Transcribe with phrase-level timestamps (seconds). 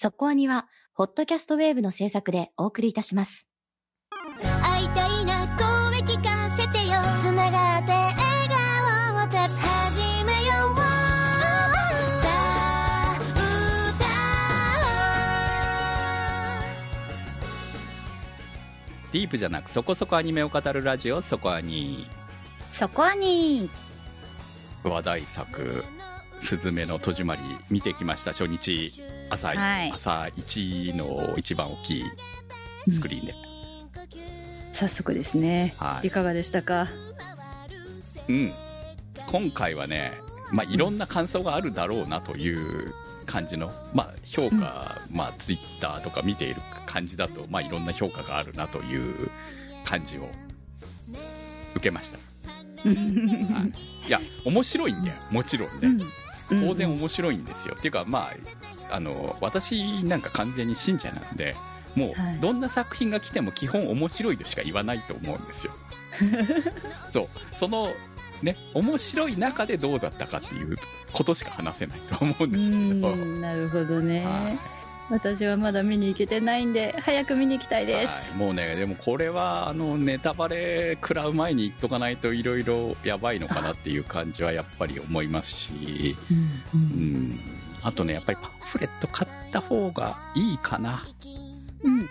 [0.00, 3.48] そこアニは、ホットキャストウェーブの制作でお送りいたします。
[4.62, 6.92] 会いたいな声聞かせてよ。
[7.18, 8.16] つながって笑
[8.48, 10.84] 顔をた始めようさ
[12.28, 13.18] あ
[19.12, 22.06] ディープじゃなくそこそこアニメを語るラジオそこアニ
[22.70, 23.68] そこに、
[24.84, 25.84] 話題作
[26.40, 29.02] 「すずめの戸締まり」見てきました初日。
[29.30, 29.92] 朝,、はい。
[29.92, 32.04] 朝1の一番大きい
[32.88, 33.34] スクリーンで、
[34.72, 35.74] 早速ですね。
[35.76, 36.06] はい。
[36.06, 36.88] いかがでしたか？
[38.28, 38.52] うん。
[39.26, 40.12] 今回はね、
[40.50, 42.94] まあ、いろんな感想があるだろうなという
[43.26, 49.30] 感じの、まあ、評価、まあ、ツイッターとか見ている感じだと、まあ、いろんな評価があるなという
[49.84, 50.26] 感じを
[51.74, 52.18] 受けました、
[52.88, 52.94] は
[54.04, 55.16] い、いや面白いんだよ。
[55.30, 56.04] もちろんね、
[56.48, 58.30] 当然面白いんですよ、っていうかま
[58.90, 61.54] ああの私なんか完全に信者なんで
[61.94, 62.36] もはい。
[62.36, 65.72] うどんな作品が来ても基本面白いとしか言わないと思うんですよ。
[67.10, 67.26] そう。
[67.56, 67.92] その
[68.42, 70.76] ね面白い中でどうだったかっていう
[71.12, 74.24] ことしか話せないと思うんうですけど、ん、なるほどね。
[74.24, 74.77] はい
[75.10, 78.30] 私はまだ見に行けてないんで、早く見に行きたいです。
[78.30, 86.16] はいもうねでもこれはあのネタバレ食らう前に言っとかないといろいろやばいのかなっていう感じはやっぱり思いますし
[86.74, 87.40] うん。
[87.82, 91.04] あとねやっぱりパンフレット買った方がいいかな。
[91.82, 92.08] うん。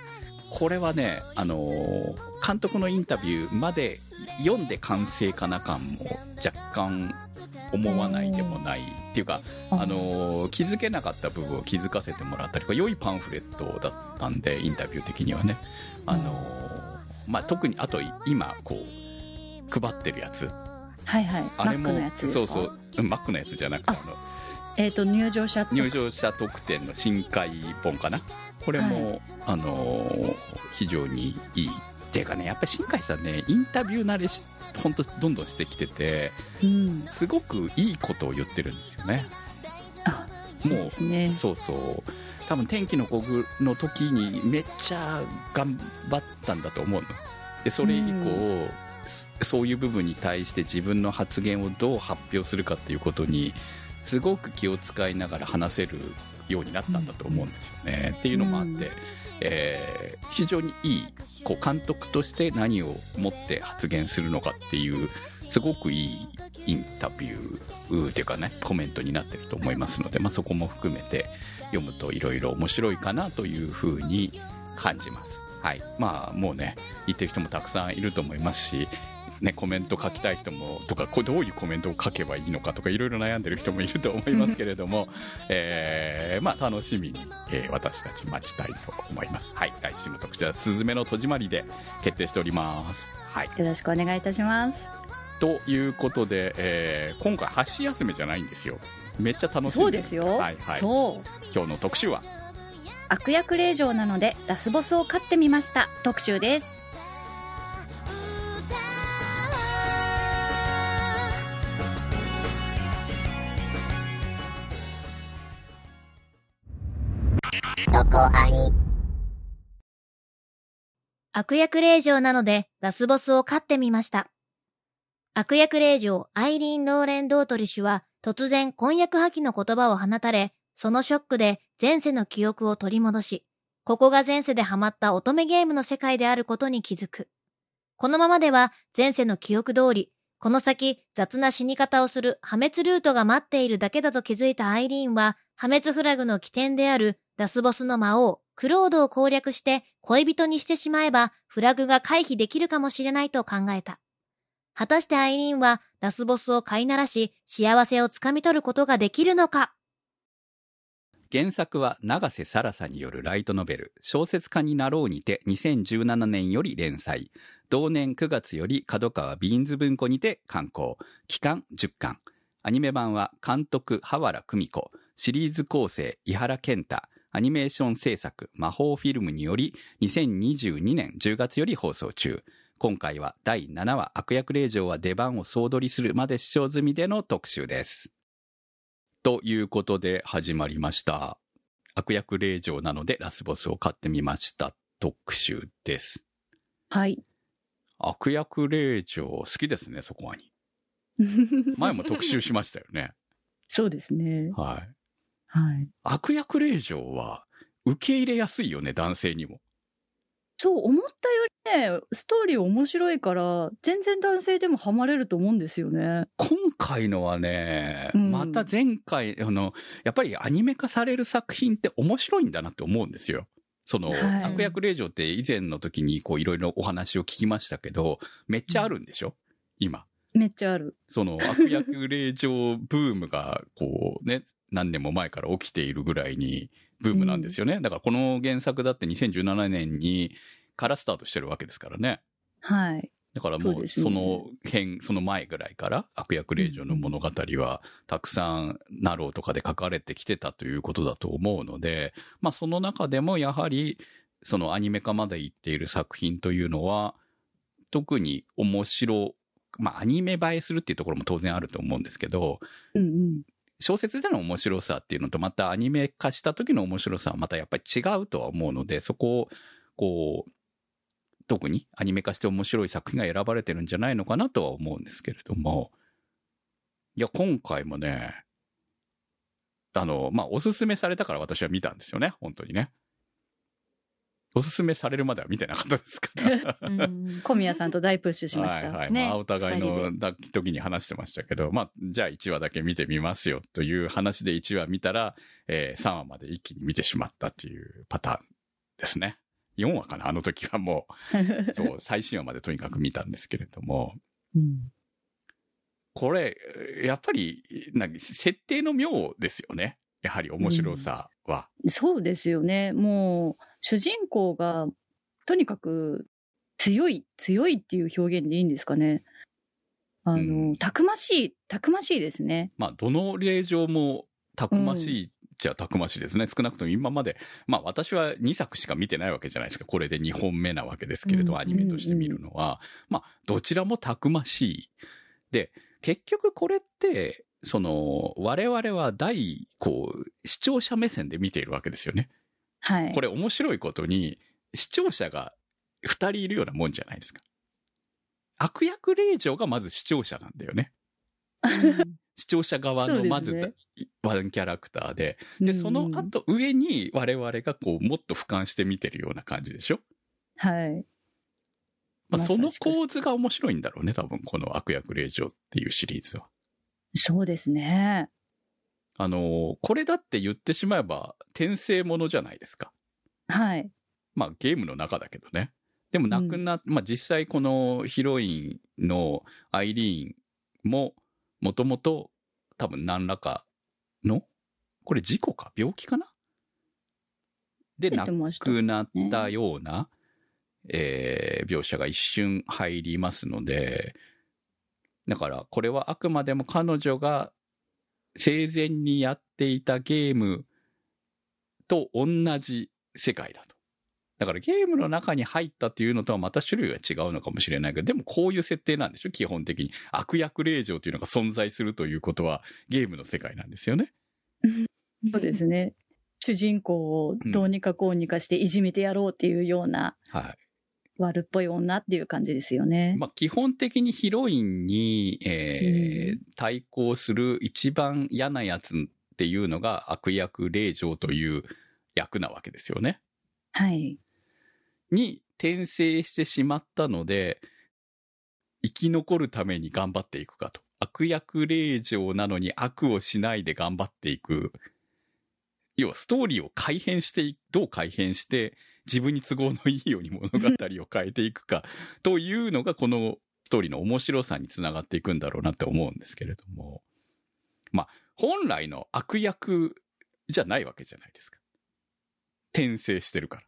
[0.49, 3.99] これはね、あのー監督のインタビューまで
[4.39, 6.05] 読んで完成かな感も
[6.37, 7.13] 若干
[7.73, 15.57] 思わないでもないっていうか、あのー気づけなかった部分を気づかせてもらったりとか良いパンフレットだったんでインタビュー的にはね、
[16.05, 20.49] あのーまあ、特にあと今こう配ってるやつ。
[21.03, 21.43] はいはい。
[21.57, 22.33] あれもマックのやつですか？
[22.33, 22.79] そうそう。
[22.97, 23.99] うんマックのやつじゃなくてあの
[24.77, 27.49] えっ、と、入場者と入場者特典の新海
[27.83, 28.21] 本かな？
[28.63, 30.35] これも、あのー
[30.73, 31.69] 非常にいい
[32.07, 34.43] っていうかねやっぱり新海さんねインタビュー慣れし
[34.81, 36.31] 本当どんどんしてきてて
[36.63, 37.01] うん。
[37.07, 39.25] すごくいいことを言ってるんですよね。
[40.05, 40.27] あ、
[40.63, 41.31] もうね。
[41.33, 42.11] そうそう。
[42.47, 43.21] 多分天気の子
[43.59, 45.21] の時にめっちゃ
[45.53, 45.77] 頑
[46.09, 47.07] 張ったんだと思うの。
[47.63, 48.67] でそれ以降、
[49.41, 53.53] そういう部分に対して自分の発言をどう発表するかっていうことに
[54.03, 55.99] すごく気を使いながら話せる
[56.47, 58.91] ようになったんだと思うんですよね、っていうのもあって、うん
[59.41, 61.07] えー非常にいい
[61.43, 65.09] こう監督として何を持って発言するのかっていう
[65.49, 66.29] すごくいい
[66.65, 71.25] インタビューっていうかねコメントになってると思いますので、まあ、そこも含めて
[71.71, 74.39] 読むといろいろ面白いかなというふうに
[74.75, 75.39] 感じます。
[75.61, 75.81] はい。
[75.97, 76.75] まあもうね、
[77.07, 78.87] 言ってる人もたくさんいると思いますし、
[79.41, 85.07] ね、コメント書きたい人もとかこれどういうコメントを書けばいいのかとかいろいろ悩んでる人もいると思いますけれども、
[85.49, 87.19] えーまあ楽しみに、
[87.51, 88.73] えー私たち待ちたいと
[89.09, 89.51] 思います。
[89.55, 89.73] はい。
[89.81, 91.65] 来週の特集はスズメの戸締まりで
[92.03, 93.07] 決定しております。
[93.31, 93.49] はい。
[93.57, 94.89] よろしくお願いいたします。
[95.39, 98.79] ということで、えー今回箸休めじゃないんですよ。
[99.19, 100.25] めっちゃ楽しみそうですよ。
[100.25, 100.79] はいはい。
[100.79, 101.45] そう。
[101.53, 102.21] 今日の特集は？
[103.09, 106.76] 悪役令嬢なのでラスボスを飼ってみました特集です
[121.33, 124.31] 悪役令嬢なのでラスボスを飼ってみました。
[125.35, 133.45] 悪役令嬢アイリーン・ローレン・ドートリッシュは突然婚約破棄の言葉を放たれ、そのショックで前世の記憶を取り戻し、
[133.83, 137.29] ここが前世でハマった乙女ゲームの世界であることに気づく。
[137.97, 153.99] このままでは前世の記憶通り、この先雑な死に方をする破滅ルートが待っているだけだと気づいたアイリーンは、破滅フラグの起点であるラスボスの魔王、クロードを攻略して恋人にしてしまえばフラグが回避できるかもしれないと考えた。
[154.73, 159.71] 果たしてアイリーンはラスボスを飼いならし幸せをつかみ取ることができるのか？
[161.31, 167.29] 原作は永瀬サラさんによるライトノベル「小説家になろう」にて2017年より連載。
[167.69, 170.97] 同年9月より角川ビーンズ文庫にて刊行。
[171.27, 172.19] 期間10巻。
[172.63, 174.89] アニメ版は監督羽原久美子。
[175.17, 177.03] シリーズ構成井原健太。
[177.37, 182.43] アニメーション制作魔法フィルムにより2022年10月より放送中
[182.79, 188.09] 今回は第7話悪役令嬢は出番を総取りするまで視聴済みでの特集です
[189.21, 191.37] ということで始まりました。
[191.93, 196.25] 悪役令嬢なのでラスボスを買ってみました特集です。
[196.89, 197.21] はい
[197.99, 200.51] 悪役令嬢好きですね、そこはに。
[201.77, 203.11] 前も特集しましたよね。
[203.67, 204.96] そうですねはい。
[205.57, 207.45] はい悪役令嬢は
[207.85, 209.61] 受け入れやすいよね、男性にも。
[210.59, 216.27] そう、思ったよりね、ストーリー面白いから、全然男性でもハマれると思うんですよね。
[216.35, 219.73] 今回のはね、うんまた前回、あの、
[220.03, 223.47] やっぱりアニメ化される作品って面白いんだなって思うんですよ。
[223.85, 228.17] その、はい悪役令嬢って以前の時にこういろいろお話を聞きましたけど、
[228.47, 229.35] めっちゃあるんでしょ？
[229.79, 230.05] 今。
[230.33, 230.95] めっちゃある。
[231.07, 236.69] その悪役令嬢ブームが、こうね、何年も前から起きているぐらいに
[237.01, 237.79] ブームなんですよね。
[237.81, 240.31] だからこの原作だって2017年に
[240.75, 242.21] からスタートしてるわけですからね。
[242.59, 243.09] はい。
[243.33, 247.29] だからもうそうですねその辺、その前ぐらいから悪役令嬢の物語
[247.59, 253.99] はたくさんナローとかで書かれてきてたということだと思うので、まあその中でもやはり
[254.41, 257.15] そのアニメ化まで行っている作品というのは
[257.91, 259.35] 特に面白、
[259.77, 262.59] まあアニメ映えするっていうところも当然あると思うんですけど、
[262.95, 263.41] うんうん。
[263.79, 269.49] 小説での面白さっていうのとまたアニメ化した時の面白さはまたやっぱり違うとは思うので、そこを
[269.95, 270.51] こう、
[271.47, 275.91] 特にアニメ化して面白い作品が選ばれてるんじゃないのかなとは思うんですけれども、
[277.15, 278.43] いや、今回もね、
[279.93, 282.91] あの、まあ、おすすめされたから私は見たんですよね、本当にね。
[284.57, 286.77] おすすめされるまでは見てなかったですから。
[286.89, 288.87] うん小宮さんと大プッシュしました。
[288.87, 289.11] はいはい。
[289.11, 295.35] ねまあ、お互いのだ時に話してましたけど、まあ、じゃあ1話だけ見てみますよという話で1話見たら、
[295.67, 298.39] えー3話まで一気に見てしまったっていうパターン
[298.97, 299.37] ですね。
[299.77, 301.07] 4話かなあの時はも
[301.69, 304.15] う、 そう、最新話までとにかく見たんですけれども、
[304.55, 304.91] うん
[306.17, 306.57] これ、
[307.03, 307.63] やっぱり、
[307.93, 309.99] なんか設定の妙ですよね。
[310.23, 311.69] やはり面白さは。
[311.89, 312.91] そうですよね。
[312.91, 314.87] もう、主人公が、
[315.45, 316.27] とにかく、
[316.77, 319.23] 強い、強いっていう表現でいいんですかね。
[320.23, 322.71] あの、うんたくましい、たくましいですね。
[322.77, 324.25] まあ、どの令状も
[324.55, 326.47] たくましいっちゃたくましいですね。
[326.47, 329.85] 少なくとも今まで、まあ私は2作しか見てないわけじゃないですか。
[329.85, 332.79] これで2本目なわけですけれど、うんアニメとして見るのは。
[333.09, 334.89] まあ、どちらもたくましい。
[335.51, 335.71] で、
[336.01, 342.29] 結局これって、その、我々は大、こう、視聴者目線で見ているわけですよね。
[342.81, 343.13] はい。
[343.13, 344.39] これ面白いことに、
[344.73, 345.53] 視聴者が
[346.05, 347.41] 2人いるようなもんじゃないですか。
[348.57, 350.91] 悪役令嬢がまず視聴者なんだよね。
[352.37, 353.75] 視聴者側のまず、
[354.21, 359.99] ワンキャラクターで、で、そのうん後上に我々がこう、もっと俯瞰して見てるような感じでしょ？
[360.57, 361.05] はい。
[362.29, 366.47] まあ、その構図が面白いんだろうね、多分、この悪役令嬢っていうシリーズは。
[367.15, 368.29] そうですね。
[369.17, 372.91] あのーこれだって言ってしまえば、転生ものじゃないですか。
[373.47, 373.89] はい。
[374.35, 375.71] まあ、ゲームの中だけどね。
[376.11, 381.15] でも、亡くなっ、まあ、実際このヒロインのアイリーンも、
[381.59, 382.29] もともと
[382.77, 383.65] 多分何らか
[384.23, 384.43] の、
[385.03, 385.71] これ事故か？
[385.75, 386.31] 病気かな？
[387.97, 388.27] で、亡
[388.59, 390.09] くなったような、
[390.89, 394.13] えー描写が一瞬入りますので、
[395.27, 397.51] だからこれはあくまでも彼女が
[398.37, 400.65] 生前にやっていたゲーム
[401.87, 402.27] と同
[402.59, 403.75] じ世界だと。
[404.39, 409.31] だからゲームの中に入ったっていうのとはまた種類が違うのかもしれないけど、でもこういう設定なんでしょ？
[409.31, 409.91] 基本的に。
[410.11, 414.13] 悪役令嬢というのが存在するということはゲームの世界なんですよね。
[415.31, 415.95] そうですね。
[416.39, 420.66] 主人公をどうにかこうにかしていじめてやろうっていうようなはい。
[421.19, 423.15] 悪っぽい女っていう感じですよね。
[423.19, 431.63] まあ、基本的にヒロインに、えーうん対抗する一番嫌なやつっていうのが悪役令嬢という
[432.15, 433.21] 役なわけですよね。
[433.71, 434.17] はい。
[435.11, 437.61] に転生してしまったので、
[438.83, 440.81] 生き残るために頑張っていくかと。
[440.99, 444.73] 悪役令嬢なのに悪をしないで頑張っていく。
[445.95, 448.75] 要はストーリーを改変してい、どう改変して
[449.07, 451.83] 自分に都合のいいように物語を変えていくか
[452.21, 457.01] というのがこのストーリーの面白さにつながっていくんだろうなって思うんですけれども。
[457.91, 459.95] まあ、本来の悪役
[460.49, 461.59] じゃないわけじゃないですか。
[462.73, 463.63] 転生してるから。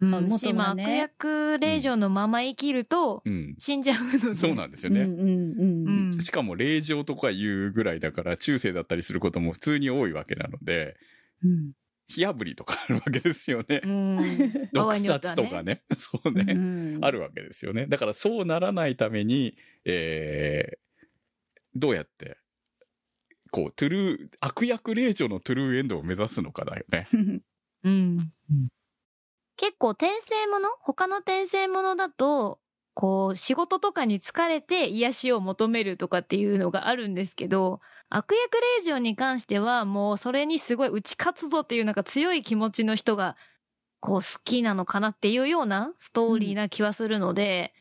[0.00, 3.54] うんし悪役令嬢のまま生きるとうん。
[3.58, 4.36] 死んじゃうので。
[4.36, 5.02] そうなんですよね。
[5.02, 5.30] うんうんう
[5.64, 6.12] ん。
[6.14, 10.96] うんしかも霊場とかいうぐらいだから中世だったりすることも普通に多いわけなので、
[11.42, 11.72] うん
[12.06, 13.80] 火あぶりとかあるわけですよね。
[13.82, 14.68] うん。
[14.72, 15.82] 毒殺とかね。
[15.96, 16.52] そうね。
[16.52, 17.86] うんあるわけですよね。
[17.86, 21.06] だからそうならないために、えー、
[21.74, 22.38] どうやって、
[23.50, 27.08] こう、トゥルー、悪役令嬢のトゥルーエンドを目指すのかだよね。
[27.84, 28.32] うん。
[29.56, 30.70] 結構転生もの？
[30.80, 32.60] 他の転生ものだと、
[32.94, 37.80] こう、仕事とかに疲れて癒しを求めるとかっていうのがあるんですけど、
[38.16, 43.36] 悪役令嬢に関しては、もうそれにすごい打ち勝つぞっていうなんか強い気持ちの人が、
[43.98, 47.74] こう好きなのかなっていうようなストーリーな気はするので、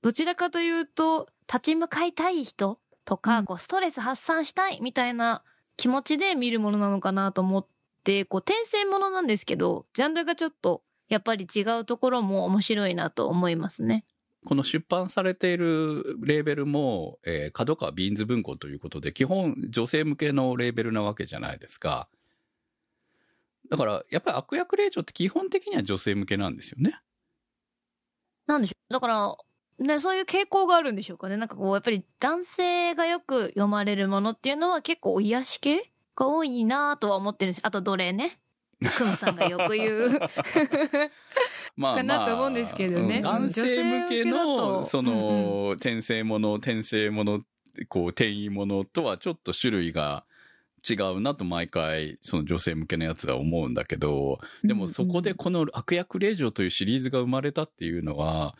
[0.00, 5.42] どちらかというと、立ち向かいたい人とか、うんこうストレス発散したいみたいな
[5.76, 7.66] 気持ちで見るものなのかなと思っ
[8.02, 14.06] て、こう転生ものなんですけど、ジャンルがちょっとやっぱり違うところも面白いなと思いますね。
[14.46, 22.08] この出版されているレーベルも、えー角川ビーンズ文庫ということで、基本女性向けのレーベルなわけじゃないですか。
[23.70, 26.98] だから、やっぱり悪役令嬢って基本的には女性向けなんですよね。
[28.46, 28.92] なんでしょう。
[28.92, 29.36] だから、
[29.78, 31.36] ね、そういう傾向があるんでしょうかね。
[31.36, 37.66] なんかこう、やっぱり男性がよく読まれるものっていうのは結構お癒し系が多いなとは思ってるんです。
[37.66, 38.40] あと奴隷ね。
[38.96, 40.20] くんさんがよく言う。
[41.80, 43.16] まかなと思うんですけどね。
[43.16, 43.22] うん。
[43.22, 47.42] 男性向けの、とその、転生もの、転生もの、
[47.88, 50.24] こう、転移ものとはちょっと種類が
[50.88, 58.56] 違うなと毎回、その女性向けのやつは思うんだけど、でもそこでこの悪役令嬢というシリーズが生まれたっていうのは、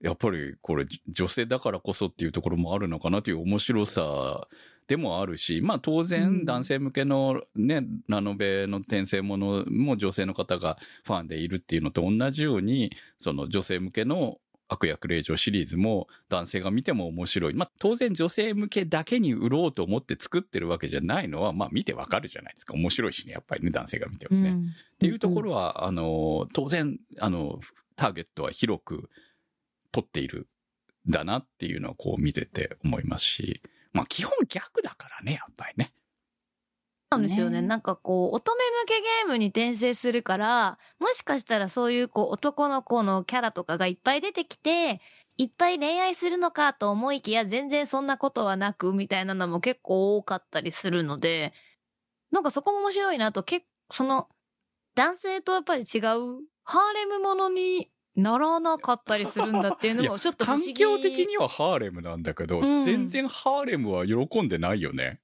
[0.00, 4.46] やっぱりこれ女性だからこそっていうところもあるのかなという面白さ
[4.86, 14.38] でもあるし、まあ当うん然男性向けのね、ラノベの転生ものも女性の方がファンでいるっていうのと同じように、その女性向けの
[14.68, 17.54] 悪役令嬢シリーズも男性が見ても面白い。
[17.54, 22.74] まあ当然女性向けだけに売ろうと思って作ってるわけじゃないのは、まあ見てわかるじゃないですか。
[22.74, 24.54] 面白いしね、やっぱりね、男性が見てもね。
[24.94, 27.60] っていうところは、あの、当然、あの、
[27.96, 29.08] ターゲットは広く
[29.92, 30.48] 取っている
[31.08, 33.62] んだなっていうのをこう見てて思いますし、
[33.94, 35.94] まあ基本逆だからね、やっぱりね。
[37.10, 37.62] なんですよね。
[37.62, 45.00] ねなんかこう、乙女向けゲームに転生するから、もしかしたらそういうこう、男の子のキャラとかがいっぱい出てきて、
[45.36, 51.52] いっぱい恋愛するのかと思いきや、全然そんなことはなく、みたいなのも結構多かったりするので、
[52.32, 54.28] なんかそこも面白いなと、結その、
[54.96, 60.74] 男性とやっぱり違う、ハーレムものにならなかったりするんだっていうのも、ちょっと不思議。
[60.74, 65.20] 環境的にはハーレムなんだけど、うん全然ハーレムは喜んでないよね。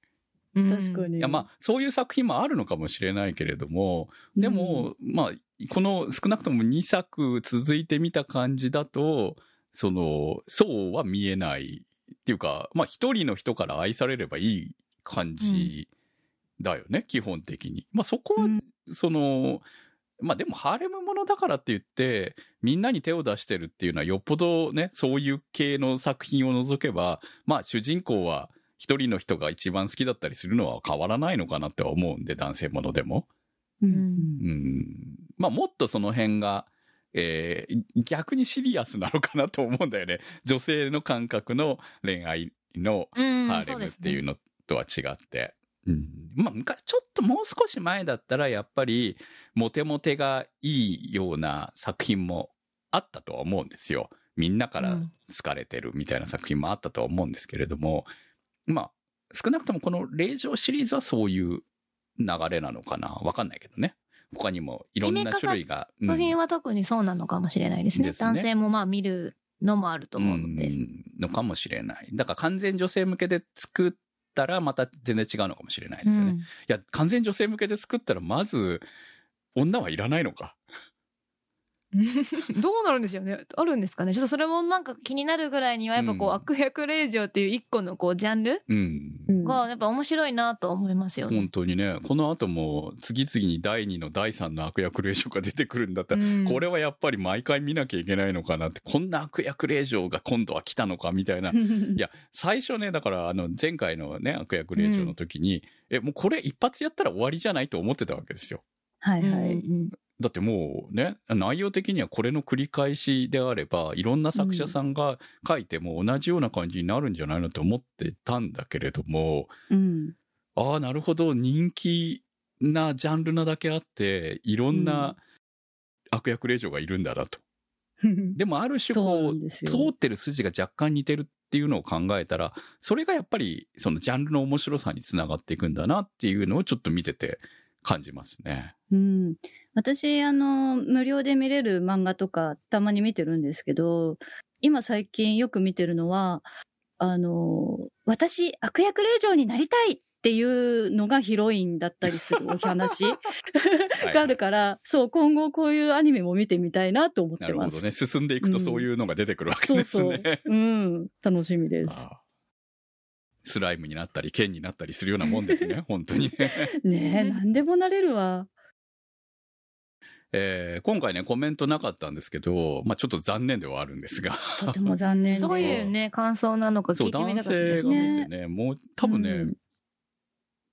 [0.55, 1.17] うん確かに。
[1.17, 5.31] いや、まあ、そういう作品もあるのかもしれないけれども、でも、まあ、
[5.69, 9.37] この少なくとも2作続いてみた感じだと、
[9.73, 11.83] その、そうは見えない
[12.13, 14.71] っていうか、まあ一人の人から愛されればいい
[15.03, 15.87] 感じ
[16.59, 17.87] だよね、基本的に。
[17.93, 19.61] まあそこは、うんその、
[20.21, 33.27] まあでもハーレムものだからって言って、みんなに手を出してるっていうのはよっぽどね、そういう系の作品を除けば、まあ主人公は一人の人が一番好きだったりするのは変わらないのかなっては思うんで、男性ものでも。
[33.81, 34.85] うんうん。
[35.37, 36.65] まあもっとその辺が、
[37.13, 40.19] えー逆にシリアスなのかなと思うんだよね。
[40.45, 45.53] 女性の感覚の恋愛のうん、ハーレムっていうのとは違って。
[45.87, 49.17] うん、まあ昔、ちょっともう少し前だったらやっぱり
[49.55, 52.51] モテモテがいいような作品も
[52.91, 54.09] あったとは思うんですよ。
[54.35, 54.97] みんなから
[55.29, 58.05] 好かれてるみたいな作品もあったとは思うんですけれども、
[58.65, 58.91] まあ
[59.33, 61.61] 少なくともこの霊場シリーズはそういう
[62.19, 63.09] 流れなのかな？
[63.09, 63.95] わかんないけどね。
[64.35, 65.89] 他にもいろんな種類が。
[65.99, 68.07] うん作品は特にそうなのかもしれないですね。
[68.07, 70.67] ですね男性もまあ見るのもあると思うので。
[70.69, 72.09] んのかもしれない。
[72.13, 73.91] だから完全女性向けで作っ
[74.33, 76.33] たらまた全然違うのかもしれないですよね。
[76.33, 78.81] いや、完全女性向けで作ったらまず
[79.55, 80.55] 女はいらないのか。
[81.93, 81.97] う
[82.57, 88.61] んどうなるんですよねあるんですかねちょっとそれもなんか気になるぐらいにはやっぱこう、うん悪役令嬢っていう一個のこうジャンル
[89.43, 91.37] がやっぱ面白いなと思いますよね。
[91.37, 101.51] 本当にね、この後も次々に第2の第3の悪役令嬢が出てくるんだったら、うんこれはやっぱり毎回見なきゃいけないのかなって、こんな悪役令嬢が今度は来たのかみたいな。
[101.53, 101.55] い
[101.97, 108.63] や、最初ね、だからあの前回のね、悪役令嬢の時に、え、もうこれ一発やったら終わりじゃないと思ってたわけですよ。
[108.63, 109.63] うんはいはい。
[110.21, 120.13] うんだってもうね、内容的にはこれの繰り返しであれば、いろんな作者さんが書いても同じような感じになるんじゃないのと思ってたんだけれども、うん。
[120.55, 122.23] ああ、なるほど、人気
[122.61, 125.15] なジャンルなだけあって、いろんな
[126.11, 127.39] 悪役令嬢がいるんだなと。
[128.37, 137.39] でもある種こう、通ってる筋が若干似てるっていうのを考えたら、それがやっぱりそのジャンルの面白さにつながっていくんだなっていうのをちょっと見てて
[137.83, 138.75] 感じますね。
[138.91, 139.35] うん。
[139.73, 144.17] 私、あの、無料で見れる漫画とかたまに見てるんですけど、
[144.59, 146.43] 今最近よく見てるのは、
[146.97, 157.53] あの、私、悪役令嬢になりたいっていうのがヒロインだったりするお話 はいがあるから、そう、今後こういうアニメも見てみたいなと思ってます。
[157.53, 157.91] なるほどね。
[157.91, 160.41] 進んでいくとそういうのが出てくるわけそうですね。
[160.45, 160.55] そう。
[160.55, 161.07] うん。
[161.23, 161.95] 楽しみです。
[161.97, 162.21] あ
[163.43, 165.83] スライムになったり、剣になったりするようなもんですね。
[165.87, 166.51] 本当にね。
[166.83, 168.47] ねえ、なんでもなれるわ。
[170.33, 174.37] えー今回ね、コメントなかったんですけど、まあちょっと残念ではあるんですが。
[174.59, 175.41] とても残念です。
[175.47, 178.25] どういうね、感想なのかそう、聞いてみ男たかったです性がね。
[178.25, 179.53] 見てね、もう多分ね、うん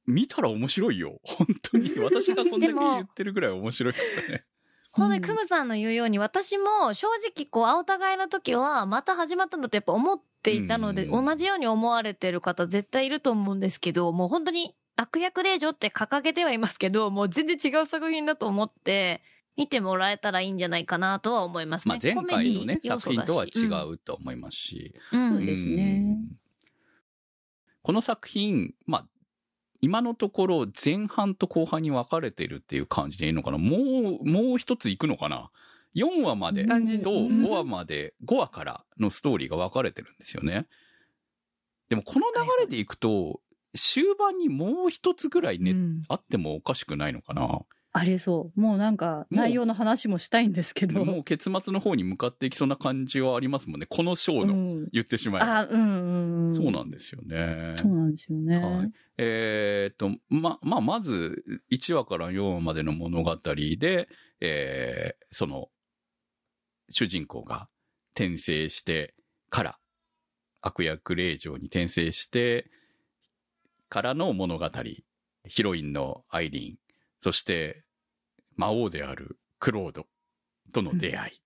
[0.08, 1.20] 見たら面白いよ。
[1.22, 1.92] 本当に。
[1.98, 4.44] 私がこんだけ言ってるぐらい面白いからね。
[4.90, 19.22] ほんで、クムさんの言うように、私も正直、こう、青互いの時は、また始まったんだとやっぱ思っていたので、うん同じように思われてる方絶対いると思うんですけど、もう本当に悪役令嬢って掲げてはいますけど、もう全然違う作品だと思って、
[19.58, 21.94] 見てもらえたらいいんじゃないかなとは思いますね。
[21.94, 24.94] まあ前回のね、作品とは違うと思いますし。
[25.12, 25.20] うん。
[25.20, 26.38] うんそうですねうん
[27.88, 29.06] この作品、まあ、
[29.80, 35.50] 今のところ前半と後半に分かれてるっていう感じでいいのかなもう、もう一ついくのかな
[35.96, 40.66] ?4 話までと感じ5話まで、5話からのストーリーが分かれてるんですよね。
[41.88, 43.40] でもこの流れでいくと、
[43.74, 47.60] 終盤にもう一つぐらいね、うんあってもおかしくないのかな
[47.98, 48.60] ありそう。
[48.60, 51.04] もうなんか、内容の話もしたいんですけど。
[51.04, 53.86] もう結末の方に向かっていきそうな感じはありますもんね。
[53.88, 55.58] この章のうん言ってしまえば。
[55.58, 56.54] あ、うんうんうん。
[56.54, 57.74] そうなんですよね。
[57.76, 58.58] そうなんですよね。
[58.58, 64.08] はいえーっと、ま、まあ、まず、1話から4話までの物語で、
[64.40, 65.68] えーその、
[66.90, 67.68] 主人公が
[68.14, 69.14] 転生して
[69.50, 69.78] から、
[70.60, 72.70] 悪役令嬢に転生して
[73.88, 74.70] からの物語。
[75.46, 76.76] ヒロインのアイリーン、
[77.22, 77.84] そして
[78.58, 80.06] 魔王であるクロード
[80.72, 81.42] との出会い。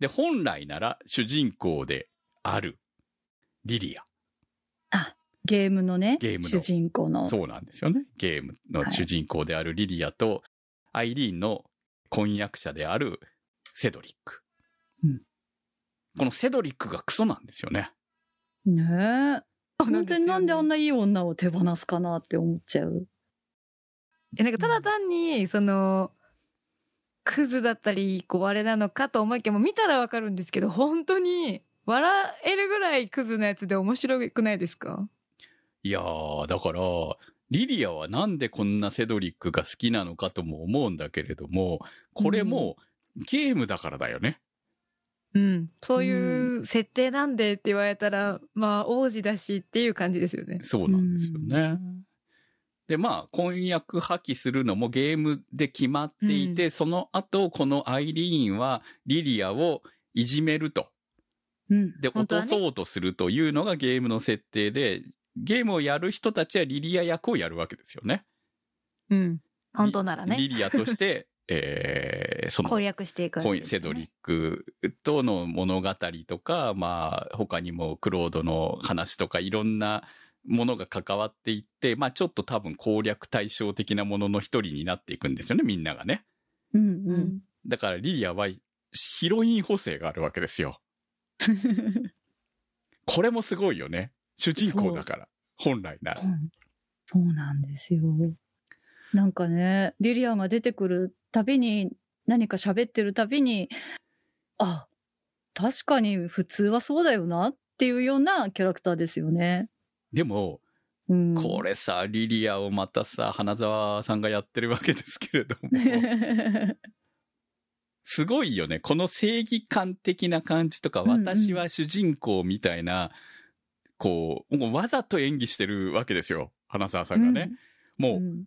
[0.00, 2.10] で、本来なら主人公で
[2.42, 2.78] ある
[3.64, 4.02] リリア。
[5.46, 7.26] ゲームのね、ゲームの主人公の。
[7.26, 8.04] そうなんですよね。
[8.18, 10.42] ゲームの主人公であるリリアと、
[10.92, 11.64] アイリーンの
[12.10, 13.20] 婚約者である
[13.72, 14.42] セドリック。
[15.04, 15.22] うん
[16.18, 17.92] このセドリックがクソなんですよね。
[18.64, 19.84] ねえ。
[19.84, 23.06] 本当になんであんなないい女を手放すかなって思っちゃう。
[24.36, 26.12] え、なんかただ単に、その、
[27.24, 32.12] クズだったり、こう、あれなのかと思いきや、もう見たらわかるんですけど、本当に、笑
[32.44, 35.08] えるぐらいクズなやつで面白くないですか？
[35.82, 36.80] いやー、だから、
[37.50, 41.78] リリアはなんでこんなセドリックが好きなのかとも思うんだけれども、
[42.12, 42.76] これも
[43.14, 44.40] ゲームだからだよね。
[45.34, 45.70] うん。
[45.80, 50.58] そういう設定なんでって言われたら、まあ、王子だしっていう感じですよね。
[50.62, 51.78] そうなんですよね。
[52.88, 59.82] で、まあ、婚約破棄するのもゲームで決まっていて、その後、このアイリーンはリリアを
[60.14, 60.88] いじめると。
[61.68, 62.00] うん。
[62.00, 65.02] で、落とそうとするというのがゲームの設定で、
[65.36, 68.24] ゲームをやる人たちはリリア役をやるわけですよね。
[69.10, 69.40] うん。
[69.74, 70.36] 本当ならね。
[70.36, 74.66] リリアとして、 えー、その、攻略していくねセドリック
[75.04, 75.94] との物語
[76.26, 80.02] とか、まあ、他にもクロードの話とかいろんな
[80.46, 86.24] ものが関わっていって、まあちょっと多分攻略対象的なものの一人になっていくんですよね、みんながね。
[86.74, 87.40] うんううんん。
[87.66, 88.48] だからリリアは
[88.92, 90.80] ヒロイン補正があるわけですよ。
[93.04, 94.12] これもすごいよね。
[94.36, 95.28] 主人公だから。
[95.56, 96.20] 本来なら。
[96.20, 96.50] うん
[97.06, 98.02] そうなんですよ。
[99.12, 101.92] なんかね、リリアが出てくるたびに、
[102.26, 103.68] 何か喋ってるたびに、
[104.58, 104.88] あ、
[105.54, 109.68] 確かに普通はそうだよなっていうようなキャラクターですよね。
[110.16, 110.62] でも、
[111.10, 115.68] うん、これさ、リリアをまたさ、花沢さんがやってるわけですけれども。
[118.02, 118.80] すごいよね。
[118.80, 123.10] この正義感的な感じとか、うんうん私は主人公みたいな、
[123.98, 126.50] こう、もうわざと演技してるわけですよ。
[126.66, 127.52] 花沢さんがね。
[127.98, 128.44] もう、うん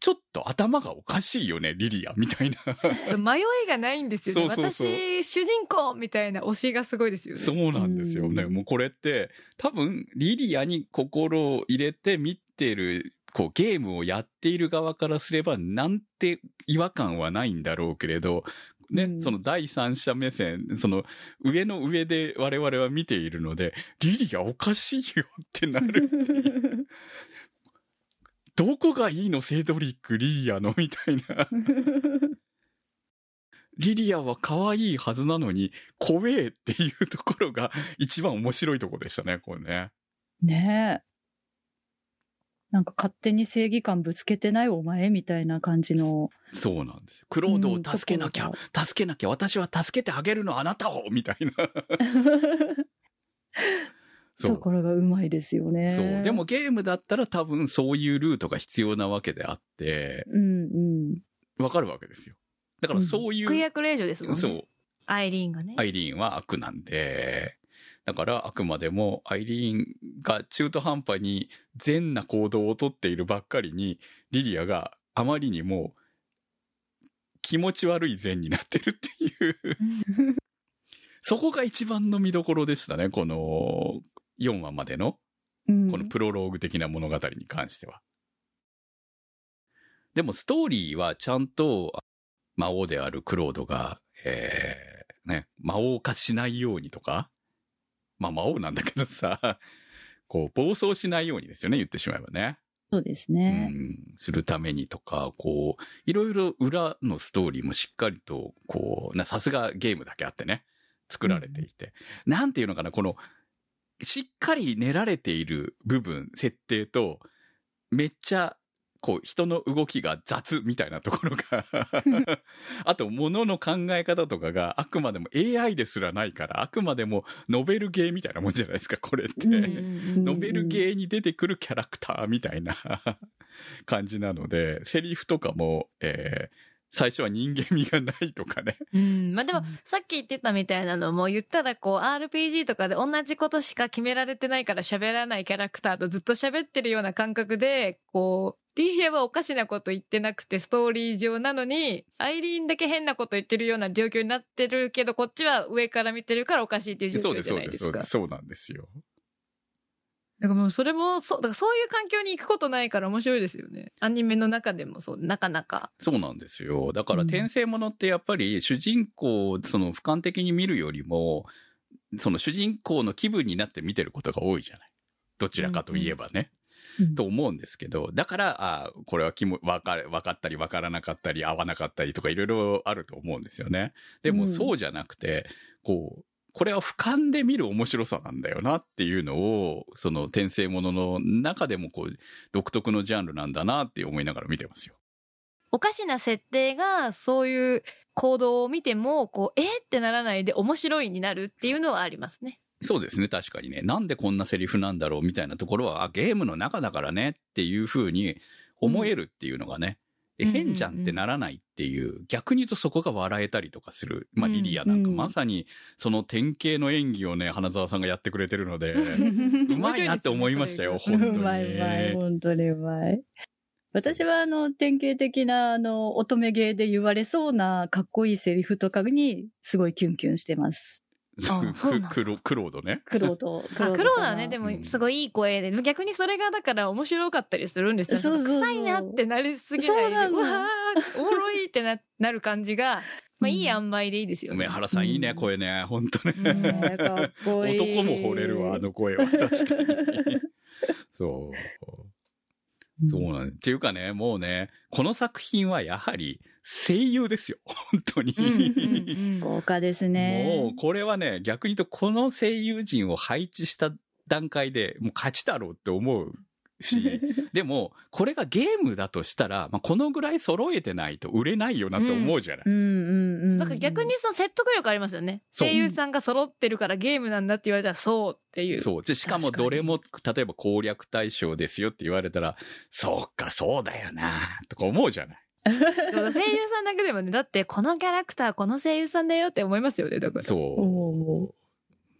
[0.00, 2.56] ちょっと頭がおかしいよね、リリア、みたいな。
[3.18, 4.40] 迷いがないんですよね。
[4.40, 7.40] そうそうそう私、主人公みたいな推しがすごいですよね。
[7.42, 8.44] そうなんですよね。
[8.44, 18.44] うんもうこれって、多分、リリアに心を入れて見てる、こう、ゲームをやっている側からすれば、なんて違和感はないんだろうけれど、
[18.90, 21.04] ね、うんその第三者目線、その
[21.44, 26.08] 上の上で我々は見ているので、リリアおかしいよってなる。
[28.60, 29.40] どこがいいの？
[29.40, 30.74] セドリック、リリアの？
[30.76, 31.48] みたいな。
[33.78, 39.92] リリアは可愛いはずなのに、怖えっていうところが一番面白いところでしたね、これね。
[40.42, 41.10] ねえ。
[42.70, 46.28] なんか勝手に正義感ぶつけてないお前みたいな感じの。
[46.52, 47.26] そうなんですよ。
[47.30, 51.52] クロードを助けなきゃ助けなきゃ、私は助けてあげるのあなたをみたいな。
[54.40, 54.56] そう。
[54.56, 55.94] ところがうまいですよね。
[55.94, 56.22] そう。
[56.22, 61.62] でも、ゲームだったら多分そういうルートが必要なわけであって、うんうん。
[61.62, 62.34] わかるわけですよ。
[62.80, 64.38] だからそういう、悪役令嬢ですもんね。
[64.40, 64.64] そう。
[65.06, 65.74] アイリーンがね。
[65.76, 67.56] アイリーンは悪なんで、
[68.06, 69.86] だだからあくまでもアイリーン
[70.22, 74.00] が中途半端に善な行動をとっているばっかりに、
[74.30, 75.94] リリアがあまりにも
[77.42, 80.36] 気持ち悪い善になってるっていう
[81.22, 84.02] そこが一番の見どころでしたね、この
[84.40, 85.18] 4話までの、
[85.68, 88.00] うんこのプロローグ的な物語に関しては。
[90.14, 91.92] でもストーリーはちゃんと
[92.56, 97.30] 魔王であるクロードが、えー、ね、魔王化しないようにとか、
[98.18, 99.58] まあ魔王なんだけどさ、
[100.26, 102.58] こう暴走しないようにですよね、言ってしまえばね。
[102.92, 103.68] そうですうね。
[103.68, 110.64] ん、するためにとか、こう、いろいろ裏のストーリーもしっかりと、こう、なさすがゲームだけあってね、
[111.08, 111.92] 作られていて。
[112.26, 113.14] なんていうのかな、この、
[114.02, 117.20] しっかり練られている部分、設定と、
[117.90, 118.56] めっちゃ、
[119.00, 121.64] こう、人の動きが雑みたいなところが、
[122.84, 129.46] あと、物の考え方とかがあくまでも AI ですらないから、あくまでもノベルゲーみたいなもんじゃないですか、これって。
[129.46, 132.76] うんノベルゲーに出てくるキャラクターみたいな
[133.86, 138.76] 感じなので、セリフとかも、えー最初は人間味がないとかね。
[138.92, 139.34] うん。
[139.34, 157.84] まあでも、さっき言ってたみたいなのも、言ったらこう、RPG とかで同じことしか決められてないから喋らないキャラクターとずっと喋ってるような感覚で、こう、リリアはおかしなこと言ってなくてストーリー上なのに、アイリーンだけ変なこと言ってるような状況になってるけど、こっちは上から見てるからおかしいっていう状況じゃないそうで、ですすか。
[157.84, 158.10] そうです。
[158.10, 158.88] そうなんですよ。
[160.40, 163.92] だからもうそれも、そう、だからそういう環境に行くことないから面白いですよね。
[164.00, 165.92] アニメの中でもそう、なかなか。
[165.98, 166.92] そうなんですよ。
[166.92, 171.44] だからうん転生ものってやっぱり主人公をその俯瞰的に見るよりも、
[172.18, 174.90] その主人公の気分になって見てることが多いじゃない。
[175.38, 176.50] どちらかといえばね。
[176.52, 176.60] うん
[177.14, 183.92] と思うんですけど、だから、あこれは気もわかわかったりわからなかったり合わなかったりとかいろいろあると思うんですよね。
[184.22, 185.46] でもうんそうじゃなくて、
[185.82, 192.16] こう、これは俯瞰で見る面白さなんだよなっていうのを、その転生ものの中でもこう、
[192.52, 194.96] 独特のジャンルなんだなって思いながら見てますよ。
[195.72, 197.82] おかしな設定が、そういう
[198.14, 202.58] 行動を見ても、こう、えーってならないで面白いになるっていうのはありますね。
[202.82, 203.82] そうですね、確かにね。
[203.82, 208.36] なんでこんなセリフなんだろうみたいなところは、あ、ゲームの中だからねっていう風に
[208.80, 210.09] 思えるっていうのがね、えうん
[210.44, 214.28] 変じゃんってならないっていう、逆に言うとそこが笑えたりとかする。
[214.32, 218.94] まあ、うんリリアなんかうんまさにその典型の演技をね、花澤さんがやってくれてるので、
[219.68, 221.30] うまいなって思いましたよ、本当に。
[221.30, 223.22] うまいうまい、本当にうまい。
[223.92, 231.02] 私はあの、典型的なあの、乙女芸で言われそうなかっこいいセリフとかにすごいキュンキュンしてます。
[231.48, 233.02] あそうなんだクロクロードね。
[233.04, 233.64] クロード。
[233.78, 234.48] あ、黒だね。
[234.48, 235.70] でうんも、すごいいい声で。
[235.82, 238.18] 逆にそれがだから面白かったりするんですよ。
[238.18, 240.16] そうそうそう臭いなってなりすぎないで。
[240.16, 243.02] そうわーおもろいってな、なる感じが、
[243.38, 244.66] まあいい塩梅でいいですよね。
[244.66, 245.84] 梅原さんいいね、うん声ね。
[245.88, 246.28] 本当。
[246.30, 247.80] ねかっこいい。
[247.80, 249.26] 男も惚れるわ、あの声は。
[249.26, 250.40] 確かに。
[251.12, 253.08] そう。
[253.08, 257.58] そうなんっていうかね、もうね、この作品はやはり声優ですよ。
[257.64, 258.34] 本当に。
[258.36, 260.44] うんうんうん豪華ですね。
[260.44, 263.92] もう、これはね、逆に言うと、この声優陣を配置した
[264.28, 266.32] 段階でもう勝ちだろうって思う
[266.80, 267.20] し、
[267.52, 272.64] でも、これがゲームだとしたら、まあ、このぐらい揃えてないと売れないよなって思うじゃない。
[272.66, 273.58] うんうんうん。
[273.58, 275.42] だから逆にその説得力ありますよね。
[275.52, 278.80] 声優さんが揃ってるからゲームなんだって言われたらそうっていう。
[278.80, 279.02] そう。
[279.02, 282.56] でしかもどれも、例えば攻略対象ですよって言われたら、
[282.90, 285.38] そうか、そうだよな、とか思うじゃない。
[285.66, 290.44] そう声優さんだけでもね、だってこのキャラクターこの声優さんだよって思いますよね、だから。
[290.44, 291.54] そお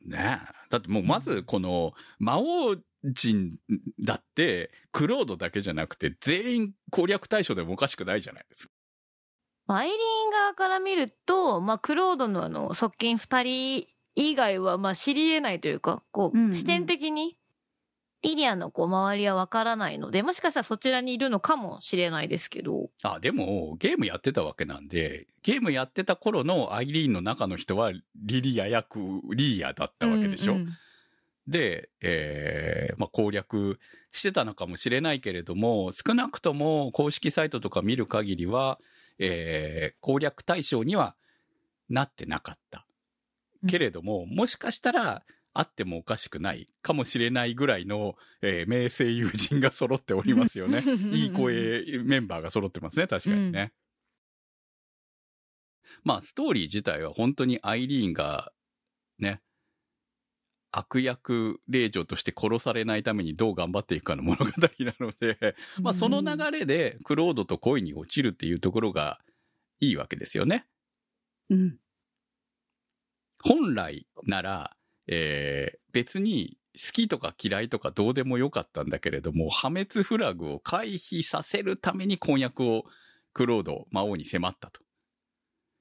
[0.07, 0.09] う。
[0.09, 3.59] ねだってもうまずこの魔王人
[4.05, 8.75] だって、クロードだけじゃなくて全員攻略対象でもおかしくないじゃないですか。
[9.73, 9.97] アイリー
[10.29, 17.37] ン側から見ると、まあ、クロードのあの、側近二人以外は、まあ、知り得ないというか、こう、うんうん視点的に、
[18.23, 28.99] リリアのこう、周りはわからないので、もしかしたらそちらにいるのかもしれないですけど、あ、でも、ゲームやってたわけなんで、ゲームやってた頃のアイリーンの中の人は、リリア役、
[29.35, 30.53] リーアだったわけでしょ。
[30.53, 30.69] うんうん
[31.49, 33.81] で、えーまあ、攻略
[34.13, 38.79] してたのかもしれないけれども、少なくとも公式サイトとか見る限りは、
[39.19, 41.17] えー攻略対象には
[41.89, 42.87] なってなかった。
[43.69, 45.25] けれども、もしかしたら、
[45.61, 50.83] あってもおかしくないかもしれないぐらいの、えー名声友人が揃っておりますよね。
[51.13, 53.75] いい声メンバーが揃ってますね、確かにね。
[56.03, 58.53] まあ、ストーリー自体は本当にアイリーンが、
[59.19, 59.43] ね、
[60.73, 69.21] 悪役令嬢として殺されないためにどう頑張っていくかの物語なので、まあ、その流れでクロードと恋に落ちるっていうところが
[69.81, 70.67] いいわけですよね。
[71.51, 71.77] うん。
[73.43, 74.77] 本来なら、
[75.11, 82.85] えー別に好きとか嫌いとかどうでもよかったんだけれども、破滅フラグを回避させるために婚約を
[83.33, 84.81] クロード、魔王に迫ったと。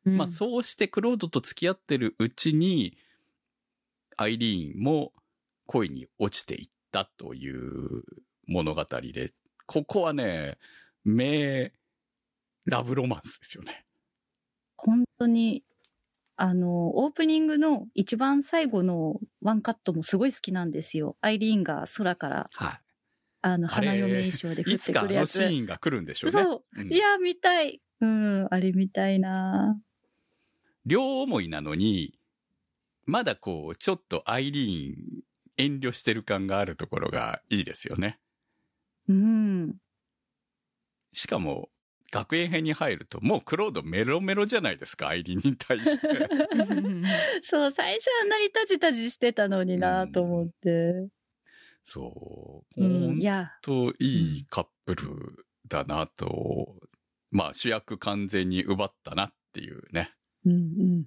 [0.06, 2.98] まあそうしてクロードと付き合ってるうちに、
[4.18, 5.14] アイリーンも
[5.68, 8.04] 恋に落ちていったという
[8.48, 9.34] 物語で、
[9.68, 10.58] ここはね、
[11.06, 11.72] 名
[12.66, 13.86] ラブロマンスですよね。
[14.76, 15.64] 本当に、
[16.42, 21.18] あの、オープニングの一番最後のワンカットもすごい好きなんですよ。
[21.20, 22.80] アイリーンが空から、は
[23.42, 24.64] あの、あれ花嫁衣装でい。
[24.64, 25.36] 降っていつかあくるやつ。
[25.36, 26.42] のシーンが来るんでしょうね。
[26.42, 26.82] そう。
[26.82, 27.82] うんいや、見たい。
[28.00, 29.78] うん、あれ見たいな
[30.86, 32.18] 両思いなのに、
[33.06, 35.24] まだこう、ちょっとアイリーン
[35.58, 38.18] 遠慮してる感があるところがいいですよね。
[39.10, 39.76] うん。
[41.12, 41.68] しかも、
[42.12, 46.30] 学園編に入ると、もうクロードメロメロじゃないですか、アイリーンに対して。
[47.44, 51.10] そう、最初あんなにタジタジしてたのになと思って。
[51.84, 52.82] そう。
[52.82, 56.76] うん、ほんいや、といいカップルだなと、
[57.32, 60.12] まあ主役完全に奪ったなっていうね。
[60.46, 61.06] うんうん。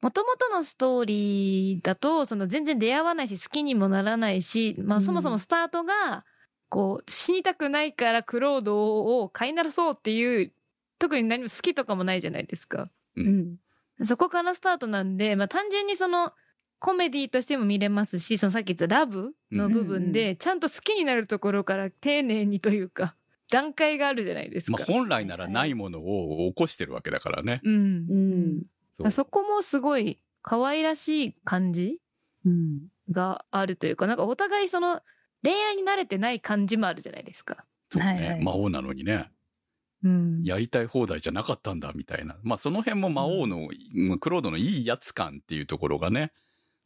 [0.00, 6.24] もともとのストーリーだと、その全然出会わないし、好きにもならないし、まあうんそもそもスタートが、
[6.72, 10.52] こう、死にたくないからクロードを飼いならそうっていう、
[10.98, 12.88] 特に何も好きとかもないじゃないですか。
[13.14, 13.58] ううん
[14.00, 14.06] ん。
[14.06, 16.32] そこからスタートなんで、まあ単純にその、
[16.78, 23.16] コメディとしても見れますし、そのさっき言ったラブの部分で、ちゃんと好きになるところから丁寧にというか、
[23.52, 24.78] 段階があるじゃないですか。
[24.78, 27.60] まあ本来ならないものを起こしてるわけだからね。
[27.64, 27.74] うん。
[27.74, 28.62] うん。
[28.98, 31.98] そうそこもすごい可愛らしい感じ
[32.46, 32.88] うん。
[33.10, 35.02] があるというか、なんかお互いその
[35.42, 37.64] 恋愛に慣れてない感じもあるじゃないですか。
[37.90, 39.30] そうね、はいはい魔王なのにね。
[40.04, 40.42] うん。
[40.42, 42.36] やりたい放題じゃなかったんだみたいな。
[42.42, 46.32] まあその辺も魔王の、まあクロードのいいやつ感っていうところがね、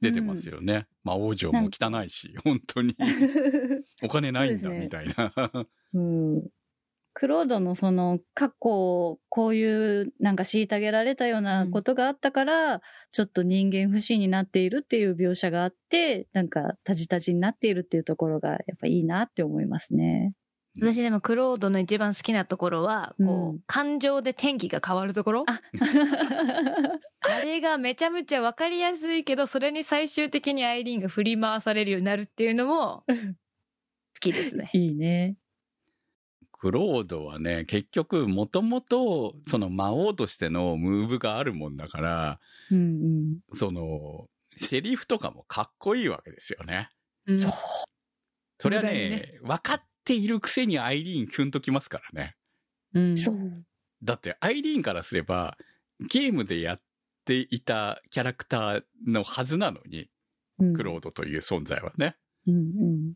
[0.00, 0.86] 出てますよね。
[1.04, 2.94] 魔王城も汚いし、本当に
[4.02, 5.32] お金ないんだみたいな。
[5.94, 6.42] うん。
[7.18, 20.34] クロードのその過去、こういうなんか虐げられたようなことがあったから、ちょっと人間不信になっているっていう描写があって、なんかタジタジになっているっていうところがやっぱいいなって思いますね。
[20.78, 25.44] 私でもクロードの一番好きなところは、こう、うん感情で天気が変わるところ？
[25.46, 25.62] あ
[27.24, 33.14] あれがめちゃめちゃわかりやすいけど、それに最終的にアイリーンが振り回されるようになるっていうのも、好
[34.20, 34.68] きですね。
[34.74, 35.36] いいね。
[36.58, 42.40] クロードはね、結局もともとその魔王としてのムーブがあるもんだから、
[42.70, 43.38] うんうん。
[43.54, 46.90] その、セリフとかもかっこいいわけですよね。
[47.26, 47.52] うんそう
[48.58, 52.36] それは無駄にね、分かっているくせにアイリーンキュンときますからね。
[52.94, 53.36] うんそう。
[54.02, 55.58] だってアイリーンからすれば、
[56.00, 56.82] ゲームでやっ
[57.26, 60.08] ていたキャラクターのはずなのに、
[60.58, 62.16] クロードという存在はね。
[62.46, 63.14] うんうん。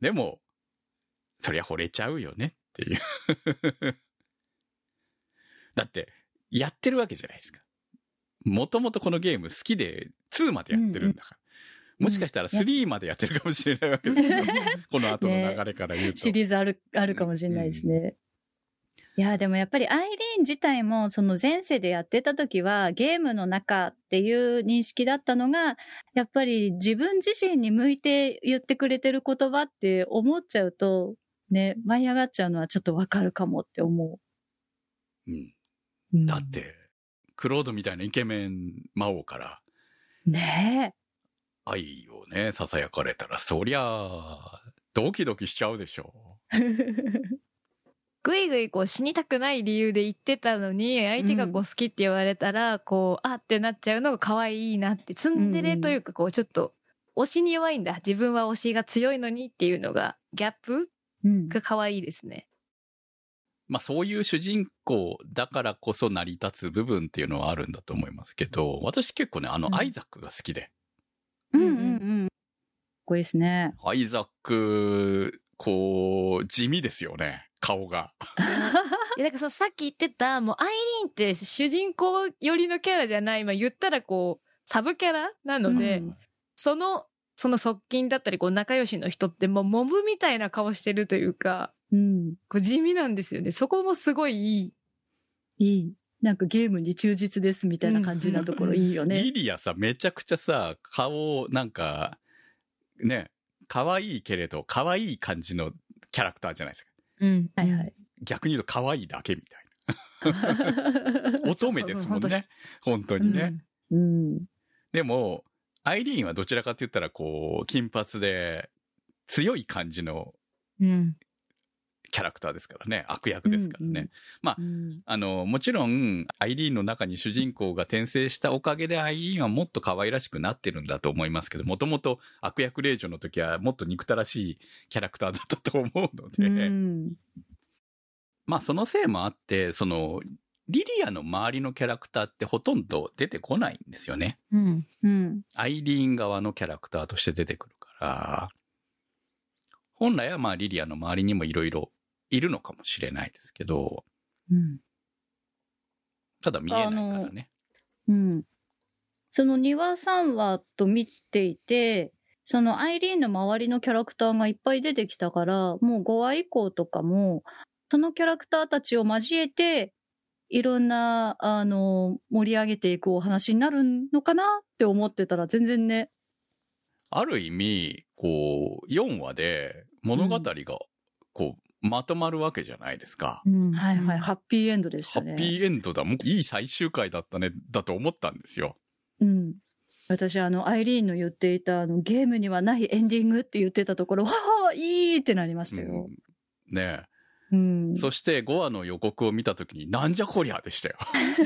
[0.00, 0.38] でも、
[1.40, 2.98] そりゃ惚れちゃうよねっていう。
[5.74, 6.08] だって、
[6.50, 7.60] やってるわけじゃないですか。
[8.44, 11.38] もともとこのゲーム好きで2までやってるんだから。
[11.98, 14.44] もしかしたら3までやってるかもしれないわけですよ。
[14.90, 16.18] この後の流れから言うと。
[16.18, 18.14] シリーズある、あるかもしれないですね。
[19.16, 25.76] いや、でもやっぱりアイリーン自体もその前世でやってた時はゲームの中っていう認識だったのが、
[26.14, 31.16] やっぱり自分自身に向いて言ってくれてる言葉って思っちゃうと、
[31.50, 34.18] ね、舞い上がっちゃうのはちょっとわかるかもって思
[35.26, 35.54] うん
[36.12, 36.26] う。
[36.26, 36.42] だっ。
[36.50, 36.74] て、
[37.36, 39.60] クロードみたいなイケメン魔王から
[40.26, 40.94] ね
[41.64, 44.62] 愛をね、囁かれたら、そりゃあ、
[44.94, 46.58] ドキドキしちゃうでしょえ。
[48.22, 56.74] ぐいぐいこう死にたくない理由で言ってたのに、相手がこう好きって言われたら、こう、あってなっちゃうのが可愛いなって、ツンデレというか、こうちょっと、
[57.16, 57.94] 推しに弱いんだ。
[57.96, 60.88] 自分は推しが強いのにっていうのが、ギャップうん
[61.24, 62.46] が可愛いですね。
[63.68, 70.70] まあそういう主人公だからこそ成り立つ部分っていうのはあるんだと思いますけど、私結構ね、あうんのアイザックが好きで。
[71.52, 71.72] うんうんう
[72.24, 72.28] ん。
[72.28, 73.74] かっこいいですね。
[73.84, 78.12] アイザック、こう、地味ですよね、顔が。
[79.18, 86.16] いや、だからそのさっき言ってた、もうアイリーンって主人公寄りのキャラじゃない、まあ言ったらこう、サブキャラなので、うん
[86.60, 87.06] その、
[87.40, 92.34] その側近だったり、こう仲良しの人ってもうモブみたいな顔してるというか、うん。
[92.48, 93.52] こう地味なんですよね。
[93.52, 94.74] そこもすごいいい。
[95.58, 95.94] いい。
[96.20, 99.22] なんかゲームに忠実ですみたいな感じなところいいよね。
[99.22, 102.18] リリアさ、めちゃくちゃさ、顔、なんか、
[103.04, 103.30] ね、
[103.68, 105.70] 可愛いけれど、可愛い感じの
[106.10, 106.90] キャラクターじゃないですか。
[107.20, 107.50] うん。
[107.54, 107.94] はいはい。
[108.20, 110.32] 逆に言うと可愛いだけみたい
[111.44, 111.50] な。
[111.52, 112.48] 乙女ですもんそうそうね。
[112.82, 113.64] 本当にね。
[113.92, 114.40] うん。
[114.92, 115.44] でも、
[115.88, 118.68] アイリーンはどちらかって言ったら、こう、金髪で、
[119.26, 120.34] 強い感じの
[120.80, 121.16] うん。
[122.10, 123.04] キャラクターですからね。
[123.08, 124.08] 悪役ですからね。
[124.42, 137.12] うんうんあの、もちろん、アイリーンの中に主人公が転生したおかげで、アイリーンはもっと可愛らしくなってるんだと思いますけど、もともと悪役令嬢の時はもっと憎たらしいキャラクターだったと思うので、うん
[138.46, 140.20] まあそのせいもあって、その、
[140.68, 144.38] リリアの周りのキャラクターってほとんど出てこないんですよね。
[144.52, 144.86] うん。
[145.02, 148.48] うんアイリーン側のキャラクターとして出てくるから、
[149.94, 151.90] 本来はまあリリアの周りにもいろいろ
[152.30, 154.04] いるのかもしれないですけど、
[154.50, 154.78] うん
[156.40, 157.50] ただ見えないからね。
[158.06, 158.42] うん。
[159.32, 162.12] その庭3話と見ていて、
[162.46, 167.42] そのアイリーンの周りのキャラクターがいっぱい出てきたから、もう5話以降とかも、
[167.90, 169.92] そのキャラクターたちを交えて、
[170.48, 173.82] いろんな、あの、盛り上げていくお話になる
[174.12, 176.10] のかなって思ってたら全然ね。
[177.10, 180.52] ある意味、こう、4話で物語が、
[181.32, 183.42] こう、まとまるわけじゃないですか。
[183.46, 185.32] うんはいはい、ハッピーエンドでしたね。
[185.32, 186.04] ハッピーエンドだ。
[186.04, 188.76] もういい最終回だったね、だと思ったんですよ。
[189.20, 189.54] うん。
[190.08, 194.32] 私、あの、アイリーンの言っていた、あの、ゲームにはないエンディングって言ってたところ、わ
[194.70, 196.08] あ、いいってなりましたよ。
[196.08, 196.16] うん
[196.70, 197.02] ね
[197.52, 197.94] うん。
[197.94, 197.98] え。
[197.98, 200.96] そして5話の予告を見たときに、なんじゃこりゃでしたよ。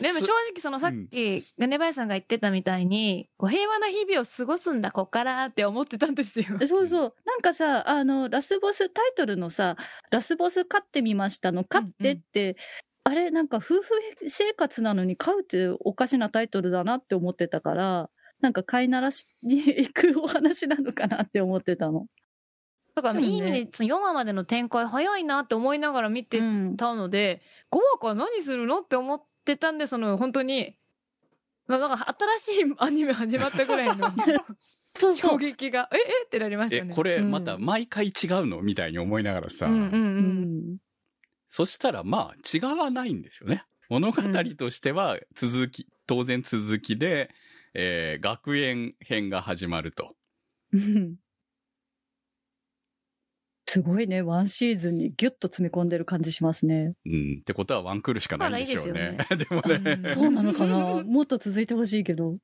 [0.00, 6.46] でも正直そのさっき、ガネバヤさんが言ってたみたいに、こう平和な日々を過ごすんだ、こっからって思ってたんですよ。
[6.66, 7.14] そうそう。
[7.24, 9.76] なんかさ、あの、ラスボス、タイトルのさ、
[10.10, 12.56] ラスボス飼ってみましたの、飼ってって、
[13.04, 13.84] あれ、なんか夫婦
[14.28, 22.06] 生活なのに飼うっておかしなタイトルだなって思ってたから、なんか飼いならしに行くお話なのかなって思ってたの。
[22.96, 30.78] だから、いい意味で、その4話までの展開早いなって思いながら見てうんたので、5話から何するのって思ってたんで、その本当に、
[31.66, 34.06] まあ、だから新しいアニメ始まったぐらいの
[34.96, 36.24] そう衝撃が、ええ？
[36.24, 36.94] ってなりましたね。
[36.94, 38.12] これうんまた毎回違う
[38.48, 38.62] の？
[38.62, 39.82] みたいに思いながらさ、うんうんう。
[39.82, 40.78] うんん。
[41.48, 43.66] そしたらまあ違わないんですよね。
[43.90, 44.22] 物語
[44.56, 47.30] としては続き、当然続きで、
[47.74, 50.16] えー学園編が始まると。
[53.76, 56.94] うんすごいね、ワンシーズンにギュッと詰め込んでる感じしますね。
[57.04, 57.38] うん。
[57.40, 59.18] ってことはワンクールしかないんでしょうね。
[59.36, 61.02] でもうんね、そうなのかな？
[61.04, 62.38] もっと続いてほしいけど。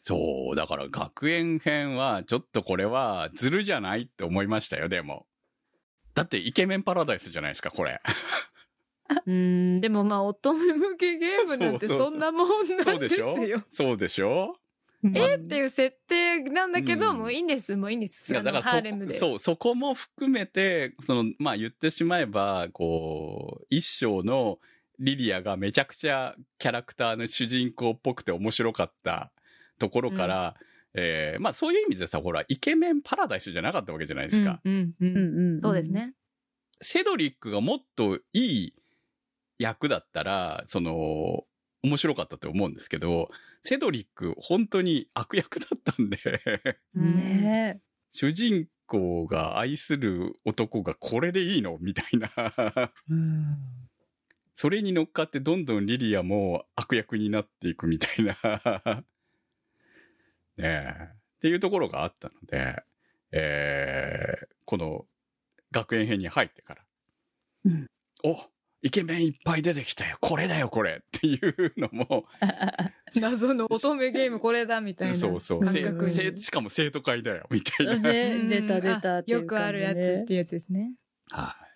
[0.00, 5.26] そう、だから学園編はちょっとこれはずるじゃないって思いましたよ、でも。
[6.14, 8.00] だってイケメンパラダイスじゃないですか、これ。
[9.26, 13.38] うん、でもまあ、乙女向けゲームなんてそうそうそうそんなもんそなでうんですしょ？
[13.46, 13.62] よ。
[13.70, 14.56] そうでしょ？
[15.04, 18.32] えっていう設定なんだけど、うんもういいんです、もういいんです。
[18.32, 19.14] だかあのハーレムで。
[19.14, 24.58] らそ、そう、そこも含めて、その、まあ言ってしまえば、こう、一章の
[24.98, 29.30] リリアがめちゃくちゃキャラクターの主人公っぽくて面白かった
[29.78, 30.56] ところから、
[30.94, 34.60] えーまあそういう意味でさ、ほら、イケメンパラダイスじゃなかったわけじゃないですか。
[34.64, 35.60] うんうんううんんうん。
[35.60, 35.92] そうです。
[35.92, 36.14] ね。
[36.80, 38.74] セドリックがもっといい
[39.58, 41.44] 役だったら、その、
[41.82, 43.30] 面白かったと思うんですけど、
[43.62, 46.18] セドリック本当に悪役だったんで、
[46.94, 47.80] ね
[48.12, 52.92] 主人公が愛する男がこれでいいのみたいな。
[54.54, 59.04] それに乗っかってどんどんリリアも悪役になっていくみたいな。
[60.56, 61.08] ねえ。
[61.12, 62.82] っていうところがあったので、
[63.30, 65.06] えー、この
[65.70, 66.82] 学園編に入ってから、
[67.66, 67.86] うん
[68.24, 68.36] お
[68.82, 72.26] イケメンいっぱい出てきたよこれだよこれっていうのも、
[73.16, 76.40] 謎の乙女ゲームこれだみたいな そうそう、せ感覚せに。
[76.40, 77.98] しかも生徒会だよみたいな。
[77.98, 80.92] ねうん出た出たっていうよくあるやつっていうやつですね。
[81.30, 81.67] はい。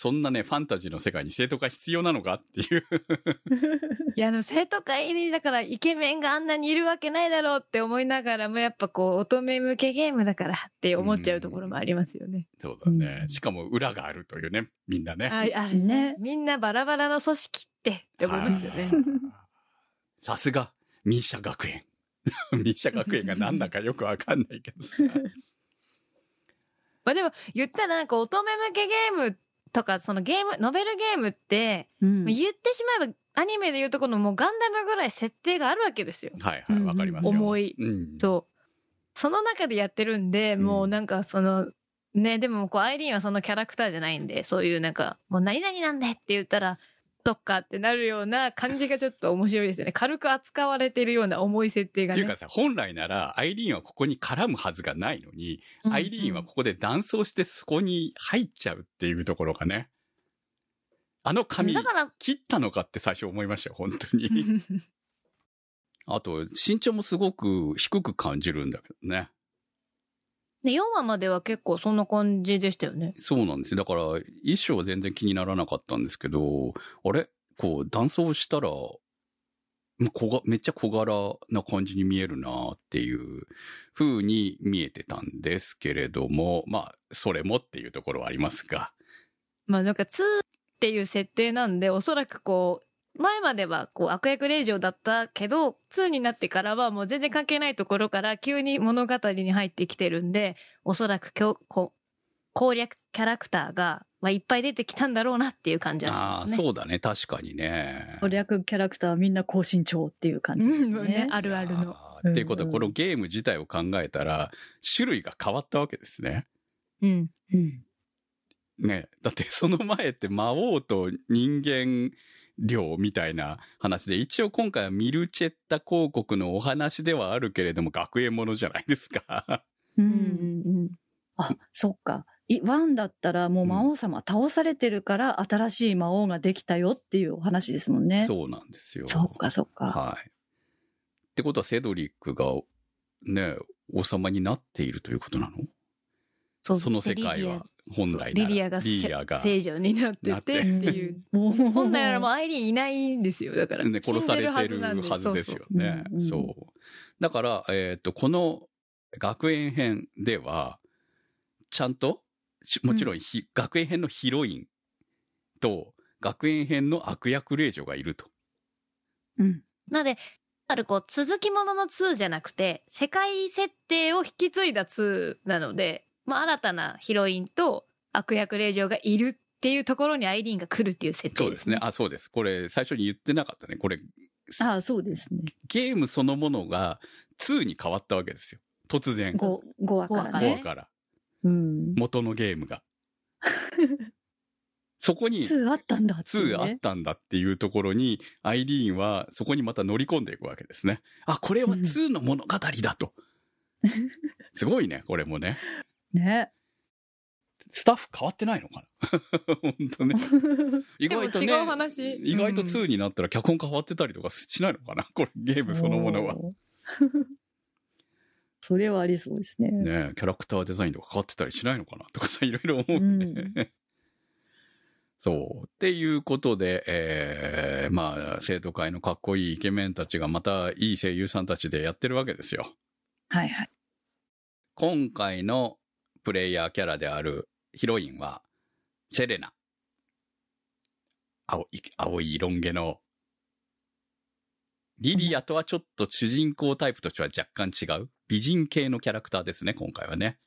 [0.00, 2.86] そんなね、ファンタジーの世界に生徒会必要なのかっていう。
[4.14, 12.46] いや、あの、生徒会に、だから、イケメンがあんなにいるわけないだろうって思いながらも、やっぱこう、乙女向けゲームだからって思っちゃうところもありますよね。
[12.60, 13.22] そうだね。
[13.22, 15.26] うんしかも裏があるというね、みんなね。
[15.26, 16.16] あ、あるねね。
[16.20, 18.92] みんなバラバラの組織ってって思いますよねはい。
[20.22, 20.72] さすが、
[21.04, 21.84] 民社学園。
[22.64, 25.02] 民社学園が何だかよくわかんないけどさ。
[27.04, 29.36] まあでも、言ったらなんか乙女向けゲーム
[29.72, 36.32] とか、そのゲーム、ノベルゲームって、うん言ってしまえば、アニメで言うとこのもうガンダムぐらい設定があるわけですよ。
[36.40, 37.30] はいはい、わかりますよ。
[37.30, 37.74] 重い。
[37.78, 38.18] うん。
[38.18, 38.58] そう。
[39.14, 41.70] その中でやってるんで、うんもうなんかその、
[42.14, 46.78] ね、でもこう、アイリーンはそのキャラクターじゃないんで、そういうなんか、もう何々なんでって言ったら、
[47.28, 49.92] そっかってなるような感じがちょっと面白いですよね。
[49.92, 52.22] 軽く扱われてるような重い設定がね。
[52.22, 59.90] っていうかさ、本来なら、アイリーンはここに絡むはずがないのに、アイリーンはここで断層してそこに入っちゃうっていうところがね。
[61.22, 61.74] あの髪
[62.18, 64.30] 切ったのかって最初思いましたよ、本当に。
[66.06, 69.28] あと、身長もすごく低く感じるんだけどね。
[70.64, 73.14] で、4話までは結構そんな感じでしたよね。
[73.18, 73.78] そうなんですよ。
[73.78, 74.22] だから、衣
[74.56, 77.28] 装は全然気にならなかったんですけど、あれ？
[77.56, 78.70] こう、男装したら、
[79.98, 83.46] ま小がめっちゃ小柄な感じに見えるなっていう
[83.94, 88.92] 風に見えてたんですけれども、まあ、それもっていうところはありますが。
[89.66, 90.40] まあなんか2っ
[90.80, 92.87] ていう設定なんで、おそらくこう、
[93.18, 101.98] 前まではこう悪役令嬢だったけど、2になってからはもう全然関係ないところから急に物語に入ってきてるんで、おそらく今日、こう、
[102.52, 106.56] 攻略キャラクターが、まあ、いっぱい出てきたんだろうなっていう感じはしああ、ますね。
[106.56, 106.98] そうだね。
[106.98, 108.18] 確かにね。
[108.20, 111.28] 攻略キャラクターみんな高身長っていう感じですうんねね。
[111.30, 111.96] あるあるの。
[112.28, 114.50] っていうことは、うんこのゲーム自体を考えたら、
[114.96, 116.46] 種類が変わったわけですね。
[117.02, 117.30] うん。
[117.52, 117.82] うん
[118.78, 119.08] ね。
[119.22, 122.10] だってその前って魔王と人間
[122.58, 129.64] 寮みたいな話で、一応今回はミルチェッタ広告のお話ではあるけれども、学園ものじゃないですか。
[129.96, 130.90] ううんんうん
[131.36, 132.26] あ、そっか。
[132.48, 138.24] いワンだったらもう魔王様倒されてるから新しい魔王ができたよっていうお話ですもんね。
[138.26, 139.06] そうなんですよ。
[139.06, 139.84] そっかそっか。
[139.84, 140.28] はい。
[140.28, 140.32] っ
[141.36, 142.46] てことは、セドリックが、
[143.22, 143.56] ね、
[143.92, 145.58] 王様になっているということなの？
[146.68, 151.22] そうその世界は、本来リリアがリリアが、聖女になってててっていう。
[151.32, 153.54] もう本来ならもうアイリーンいないんですよ。
[153.54, 153.84] だから。
[153.84, 156.04] ね、殺されてるはずですよね。
[156.10, 156.72] そうそうそう。
[157.20, 158.68] だから、えっ、と、この
[159.18, 160.78] 学園編では、
[161.70, 162.22] ちゃんと、
[162.62, 164.66] しもちろんひ、学園編のヒロイン
[165.60, 168.26] と、学園編の悪役令嬢がいると。
[169.38, 169.62] うん。
[169.88, 170.18] なので、
[170.66, 181.44] あるこう、続きものの2じゃなくて、世界設定を引き継いだ2なので、まあ、新たなヒロインと悪役令嬢がいるっていうところにアイリーンが来るっていう設定でね。
[181.44, 181.78] そうですすね。
[181.80, 182.30] あ、そうです。
[182.30, 183.76] これ、最初に言ってなかったね。
[183.76, 183.98] これ、
[184.60, 185.40] ああ、そうですね。
[185.68, 187.00] ゲームそのものが
[187.40, 188.60] 2に変わったわけですよ。
[188.88, 189.32] 突然。
[189.32, 190.46] 5、5話から五話からね。
[190.48, 190.88] 5話から。
[191.44, 191.94] うん。
[191.94, 192.82] 元のゲームが。
[195.00, 201.00] そこに、2あったんだっていう2ねあったんだっていうところに、アイリーンはそこにまた乗り込んでいくわけですね。
[201.24, 203.14] あ、これは2の物語だと。
[204.54, 205.58] すごいね、これもね。
[206.12, 206.52] ね。
[207.70, 209.20] スタッフ変わってないのかな？
[209.62, 210.14] 本当ね。
[210.98, 211.46] 意外とね。
[211.46, 216.34] 違う話意外とうん2になったら脚本変わってたりとかしないのかなこれゲームそのものは。
[218.60, 219.70] それはありそうですね。
[219.70, 222.06] ねキャラクターデザインとか変わってたりしないのかな？
[222.12, 223.26] とかさ、いろいろ思うね。
[223.54, 223.70] うん
[225.20, 225.66] そう。
[225.66, 232.72] っていうことで、えー、まあ、生徒会のかっこいいイケメンたちがまたいい声優さんたちでやってるわけですよ。
[233.28, 233.70] はいはい。
[234.74, 235.76] 今回の
[236.24, 238.42] プレイヤーキャラであるヒロインは、
[239.10, 239.52] セレナ。
[241.46, 242.98] 青い、青いロン毛の。
[244.98, 248.10] リリアとはちょっと主人公タイプとしては若干違う？
[248.26, 250.38] 美人系のキャラクターですね、今回はね。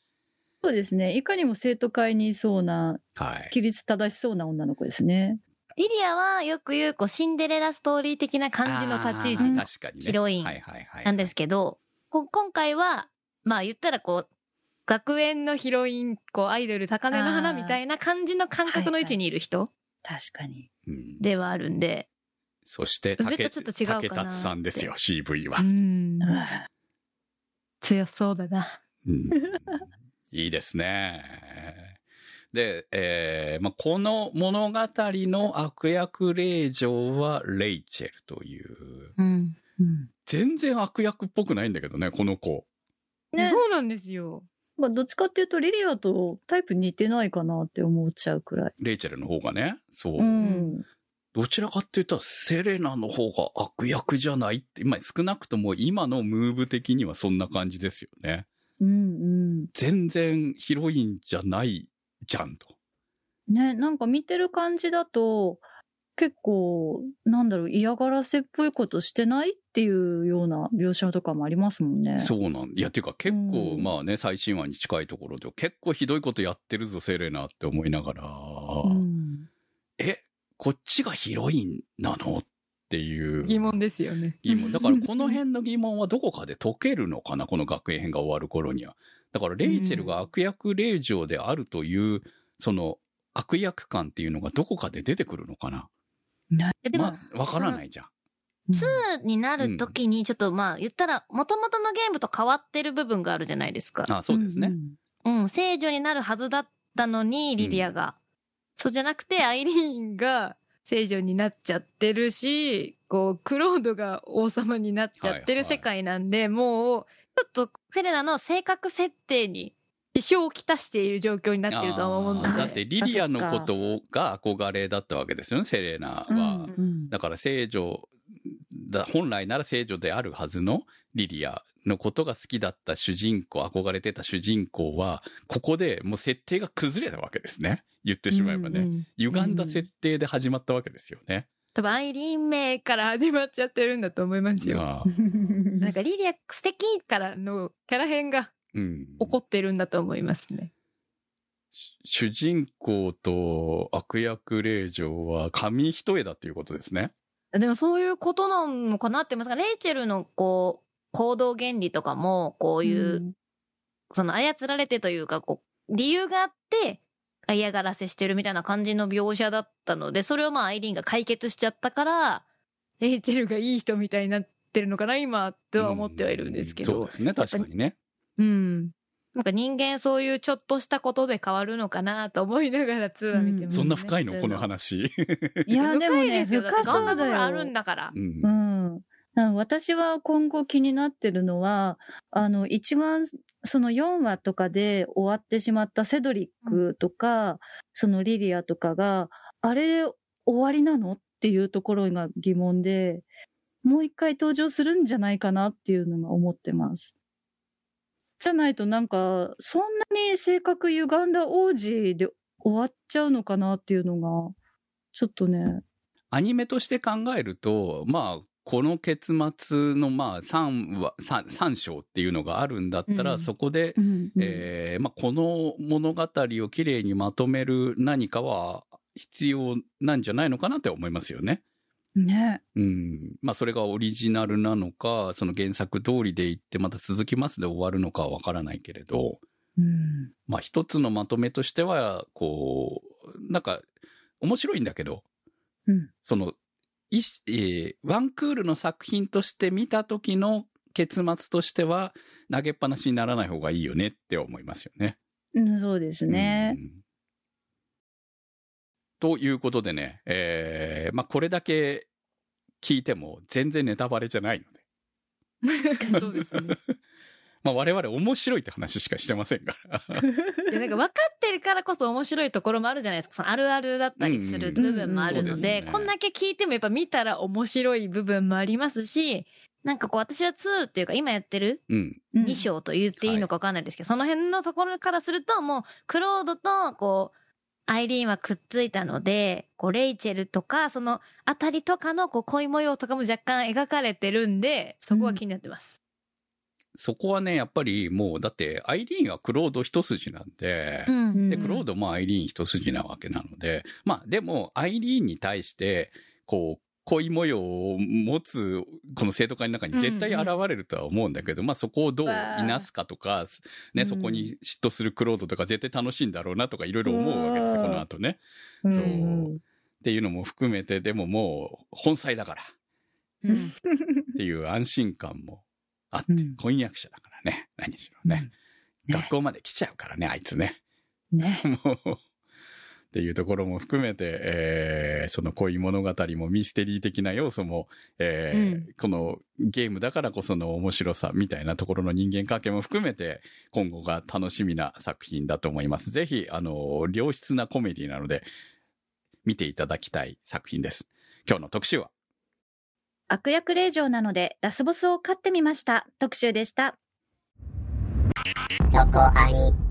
[0.63, 1.17] そうですね。
[1.17, 3.49] いかにも生徒会にいそうな、はい。
[3.51, 5.39] 規律正しそうな女の子ですね。
[5.77, 10.05] リリアはよく言う、こう、シンデレラストーリー的な感じの立ち位置の確かにね。
[10.05, 11.05] ヒロインはいはいはい。
[11.05, 13.07] なんですけど、こ今回は、
[13.43, 14.30] まあ言ったらこう、
[14.91, 19.71] 学園のヒロイン、こう、アイドル高嶺の花みたいな感じの感覚の位置にいる人
[20.03, 20.69] 確かに。
[20.85, 22.09] うんではあるんで、
[22.65, 25.63] そして、絶対ちょっと違うかな竹達さんですよ、CV はう。
[25.63, 26.45] んうん
[27.79, 28.67] 強そうだな。
[29.07, 29.29] うん
[30.33, 31.23] いいですね。
[32.51, 39.55] で、えーまあ、この物語の悪役令嬢はレイチェルという、うん。
[39.79, 40.09] うん。
[40.25, 42.65] 全然悪役っぽくないんだけどね、この子。
[43.31, 44.43] ねそうなんですよ。
[44.81, 48.73] まあ、どっちかっていうと、リリアとタイプ似てないかなって思っちゃうくらい。
[48.79, 49.77] レイチェルの方がね。
[49.91, 50.17] そう。
[50.17, 50.83] うん。
[51.33, 58.47] どちらかって言ったらセレナの方が悪役じゃないって、まあ、少なくとも今のムーブ的にはそんな感じですよね。
[58.81, 59.67] うんうん。
[59.73, 61.87] 全然ヒロインじゃない
[62.25, 62.67] じゃんと。
[63.47, 65.59] ね、なんか見てる感じだと、
[66.21, 72.19] 結構、なんだろう、嫌がらせっぽいことしてないっていうような描写とかもありますもんね。
[72.19, 79.49] そうなんいや、ていうか結構、うんまあね、最新話に近いところで、結構ひどいことやってるぞ、セレナって思いながら、うん。
[79.97, 80.23] え、
[80.57, 82.43] こっちがヒロインなのっ
[82.89, 84.37] ていう疑問ですよね。
[84.43, 84.71] 疑問。
[84.71, 88.95] だから この辺の疑問はどこかで解けるのかな、この学園編が終わる頃には。
[89.31, 92.21] だからレイチェルが悪役令嬢であるという、
[92.59, 92.99] その
[93.33, 95.89] 悪役感っていうのがどこかで出てくるのかな。
[96.83, 98.05] でも、まからないじゃん。
[98.69, 104.05] 2になる時に、ちょっとまあ言ったら、元々のゲームと変わってる部分があるじゃないですか。
[104.09, 104.69] あそうですね。
[104.69, 104.95] ん
[105.25, 108.15] うん、聖女になるはずだったのに、リリアが。
[108.75, 119.73] そうじゃなくて、アイリーンが、聖女になっちゃってるし、こう、クロードが王様になっちゃってる世界なんで、もう、ちょっとフェレナの性格設定に
[120.15, 126.27] 支障をきたしている状況になってるとは思うんだだってリリアのことが憧れだったわけですよね、セレナは。
[126.29, 128.07] うんうんだから聖女
[128.89, 130.83] だ、本来なら聖女であるはずの
[131.15, 137.83] リリアのことが好きだった主人公、憧れてた主人公は、ここでもう設定が崩れたわけですね。
[138.03, 138.81] 言ってしまえばね。
[138.81, 141.47] うんうん歪んだ設定で始まったわけですよね。
[141.73, 145.05] 多分アイリーン名から始まっちゃってるんだと思いますよ。
[145.79, 150.71] なんかリリア素敵からのキャラ編がうん、起こってるんだと思いますね。
[152.03, 157.11] 主人公と悪役令嬢は紙一重だっていうことですね。
[157.53, 163.33] でもそういうことなのかなってますが、レイチェルのこう、行動原理とかも、こういう、
[164.11, 167.01] その操られてというか、こう、理由があって、
[167.53, 172.45] 嫌がらせしてるみたいな感じの描写だったので、それをまあアイリーンが解決しちゃったから、
[172.99, 177.15] レイチェルがいい人みたいになってるのかな、今、とは思ってはいるんですけどうんそうで。
[177.17, 177.97] すね、確かにね。
[178.41, 178.91] うん。
[179.33, 184.41] なんか人間そういうちょっとしたことで変わるのかなと思いながらツアー見てます、ねそんな深いの？
[184.41, 185.05] この話。
[185.67, 186.63] いや、でも深いね、ですよ。
[186.63, 187.41] だって深そうだよ。
[187.41, 188.19] あるんだからう。
[188.19, 189.01] んうん。
[189.37, 191.97] あ私は今後気になってるのは、
[192.31, 193.25] あの、一番、
[193.63, 197.59] その4話とかで終わってしまったセドリックとか、
[197.93, 199.29] そのリリアとかが、
[199.61, 200.15] あれ終
[200.45, 201.13] わりなの？
[201.13, 203.21] っていうところが疑問で、
[203.83, 207.15] もう一回登場するんじゃないかなっていうのが思ってます。
[208.41, 209.87] じゃないとなんか、そんな
[210.31, 212.27] に性格歪んだ王子で
[212.59, 214.53] 終わっちゃうのかなっていうのが、
[215.13, 215.81] ちょっとね、
[216.31, 223.39] アニメとして考えると、まあ、この結末の、まあ、3話、3, 3章っていうのがあるんだったら、うん。
[223.39, 224.31] そこで、うんうん。
[224.39, 228.85] えーまあ、この物語をきれいにまとめる何かは
[229.15, 231.63] 必要なんじゃないのかなって思いますよね。
[232.15, 232.61] ね。
[232.75, 233.35] うん。
[233.41, 239.39] まあ、それがオリジナルなのか、その原作通りでいってまた続きますで終わるのかはわからないけれど、
[239.77, 240.31] うん。
[240.47, 243.81] まあ、一つのまとめとしては、こう、なんか、
[244.41, 245.23] 面白いんだけど、
[245.87, 246.53] うんその、
[247.09, 252.13] いしえーワンクールの作品として見た時の結末としては、
[252.51, 255.17] 投げっぱなしにならない方がいいよねって思いますよね。
[255.53, 256.75] うん、そうですね。
[256.77, 257.00] うん
[259.21, 262.07] ということでね、えーまあ、これだけ
[262.81, 264.63] 聞いても全然ネタバレじゃない
[265.61, 265.69] の
[266.09, 266.19] で。
[266.19, 266.75] そうですね。
[267.63, 270.01] まあ、我々面白いって話しかしてませんから。
[270.71, 273.35] いやなんか分かってるからこそ面白いところもあるじゃないですか。
[273.35, 279.45] そのあるあるだったりする部分もあるので、こんだけ聞いてもやっぱ見たら面白い部分もありますし、
[279.83, 282.21] なんかこう私は2っていうか今やってるうん。
[282.33, 287.40] うん2章と言っていいのか分かんないですけど、その辺のところからするともうクロードとこう、
[287.91, 296.01] アイリーンはくっついたので、こうレイチェルとか、そのあたりとかのこう恋模様とかも若干描かれてるんで、そこは気になってます。
[296.95, 306.11] そこはね、やっぱりもう、だって、アイリーンはクロード一筋なんで、んで、クロードもアイリーン一筋なわけなので、まあ、でも、アイリーンに対して、
[306.45, 308.85] こう、恋模様を持つ、
[309.15, 312.29] この生徒会の中に絶対現れるとは思うんだけど、まあそこをどうい
[312.63, 313.47] なすかとか、
[313.93, 314.07] ね、うん。
[314.07, 317.87] そこに嫉妬するクロードとか絶対楽しいんだろうなとかいろいろ思うわけですよ、うん。
[317.87, 318.39] この後ね。
[318.85, 319.55] うんそう。
[319.55, 322.63] っていうのも含めて、でももう、本妻だから。
[323.43, 323.67] うん。
[323.67, 323.69] っ
[324.37, 325.63] ていう安心感も
[326.11, 326.55] あって、うん。
[326.55, 328.51] 婚約者だからね、何しろね。
[329.07, 329.19] ね。
[329.19, 330.81] 学校まで来ちゃうからね、あいつね。
[331.33, 331.61] ね。
[331.83, 332.17] もう、
[333.11, 337.89] っていうところも含めて、えーその恋物語もミステリー的な要素も、
[338.19, 343.41] えーうんこのゲームだからこその面白さみたいなところの人間関係も含めて、
[343.71, 346.09] 今後が楽しみな作品だと思います。
[346.09, 348.43] ぜひ、あの、良質なコメディなので、
[349.43, 351.09] 見ていただきたい作品です。
[351.47, 352.09] 今日の特集は、
[353.27, 356.07] 悪役令嬢なのでラスボスを飼ってみました。
[356.17, 356.95] 特集でした。
[358.91, 359.90] そこアニ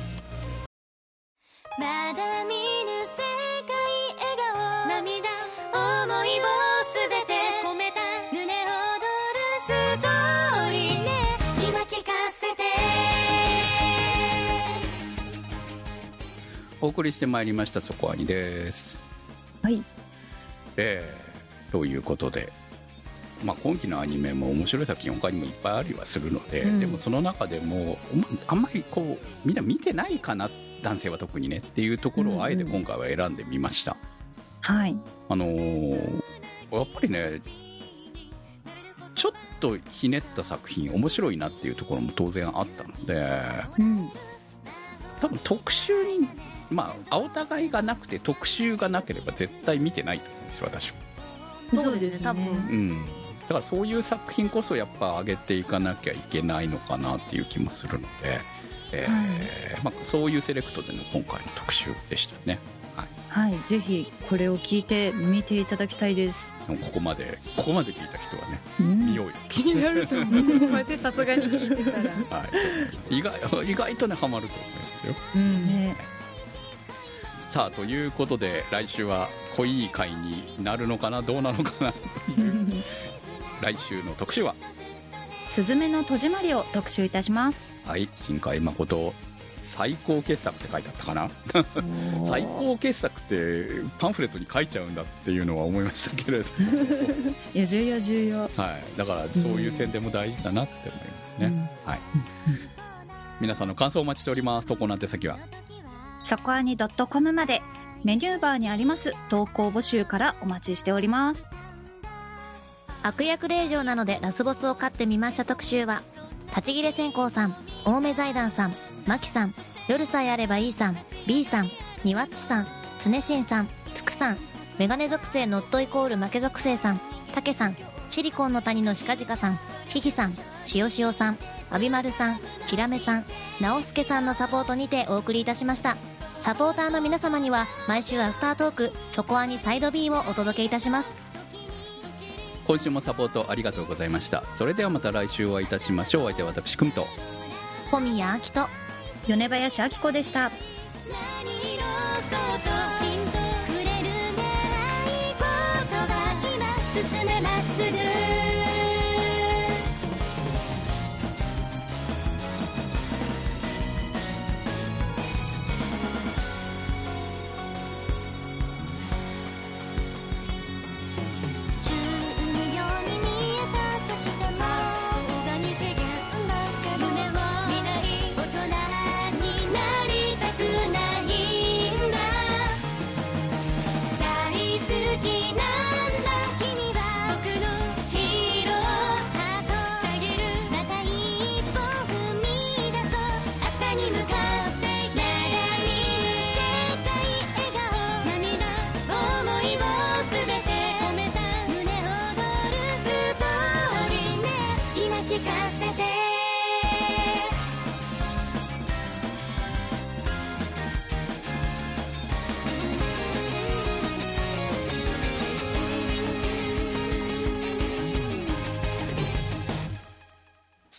[1.79, 3.23] まだ見ぬ世
[3.65, 3.73] 界
[4.19, 5.29] 笑顔涙
[5.71, 6.43] 思いを
[6.83, 8.01] すべて込めた
[8.33, 8.99] 胸躍
[9.31, 9.39] る
[9.95, 11.09] ストーリーね
[11.65, 12.63] 今聞かせて
[16.81, 19.01] お送りしてまいりましたそこはにです
[19.63, 19.81] はい。
[20.75, 22.51] えーということで、
[23.45, 30.49] まあ、今期のアニメも面白い作品他にもいっぱいありはするので、うんでもその中でもまあんまりこうみんな見てないかな
[30.81, 33.97] 男性は特にねっていうところをあえて今回は選んでみました、
[34.61, 34.97] はい。
[35.29, 36.23] あのー
[36.71, 37.41] やっぱりね
[39.13, 43.29] ちょっとひねった作品面白いなっていうところも当然あったので
[43.77, 44.09] うん。
[45.19, 46.27] 多分特集に
[46.69, 50.95] まあお互いがなくて特集がなければ絶対見てないと思うんですよ私は
[51.75, 52.43] そうですね多分。
[52.43, 52.89] うん。
[53.41, 58.39] だからそういう作品こそやっぱ上げていかなきゃいけないのかなっていう気もするので、
[58.93, 62.59] えーまあ、そういうセレクトでの今回の特集でしたね。
[63.31, 63.57] はい。
[63.69, 66.51] ぜひ、これを聞いて見ていただきたいです。
[66.67, 69.05] でもここまでここまで聞いた人はねうん。
[69.07, 70.59] 見ようよ、気になると思う。
[70.59, 72.09] ここまでさすがに聞いてたら。
[72.39, 72.45] は
[73.09, 75.15] い、意外意外とねハマると思いますよ。
[75.35, 75.65] うん。
[75.65, 75.95] ね。
[77.53, 82.83] さあということで来週は濃い回になるのかなどうなのかなという。
[83.61, 84.55] 来週の特集は
[85.51, 87.67] すずめの戸締まりを特集いたします。
[87.85, 89.13] はい新海誠。
[89.63, 91.29] 最高傑作って書いてあったかな？
[92.25, 93.67] 最高傑作って
[93.99, 96.45] パンフレットに書いちゃうんだっていうのは思いましたけれど、
[97.53, 98.39] いや、重要重要。
[98.39, 101.99] はい、だからそういう宣伝も大事だなって思いますね、はい、
[103.41, 104.67] 皆さんの感想をお待ちしております。
[104.67, 105.37] 投稿の宛先は？
[106.23, 107.61] そこアニ .com まで。
[108.05, 109.13] メニューバーにあります。
[109.29, 111.49] 投稿募集からお待ちしております。
[113.03, 116.03] 悪役令嬢なのでラスボスを飼ってみました特集は、
[116.49, 118.75] 立ち切れ線香さん、青梅財団さん、
[119.05, 119.53] マキさん、
[119.87, 121.69] 夜さえあればいいさん、B さん、
[122.03, 122.67] ニワッチさん、
[122.99, 124.37] つねしんさん、つくさん、
[124.77, 127.01] メガネ属性ノットイコール負け属性さん、
[127.33, 127.77] たけさん、
[128.09, 130.31] シリコンの谷のしかじかさん、ひひさん、
[130.65, 131.37] しおしおさん、
[131.71, 133.25] あびまるさん、きらめさん、
[133.59, 135.97] なおすけさんのサポートにてお送りいたしました。
[136.41, 141.30] サポーターの皆様には毎週アフタートーク、チョコアニサイド B をお届けいたします。
[142.65, 144.43] 今週もサポートありがとうございました。
[144.57, 146.23] それではまた来週お会いいたしましょう。
[146.23, 147.07] お相手は私久美と。
[147.89, 148.69] 小宮明と。
[149.27, 150.51] 米林明子でした。
[156.93, 158.20] 進めまっすぐ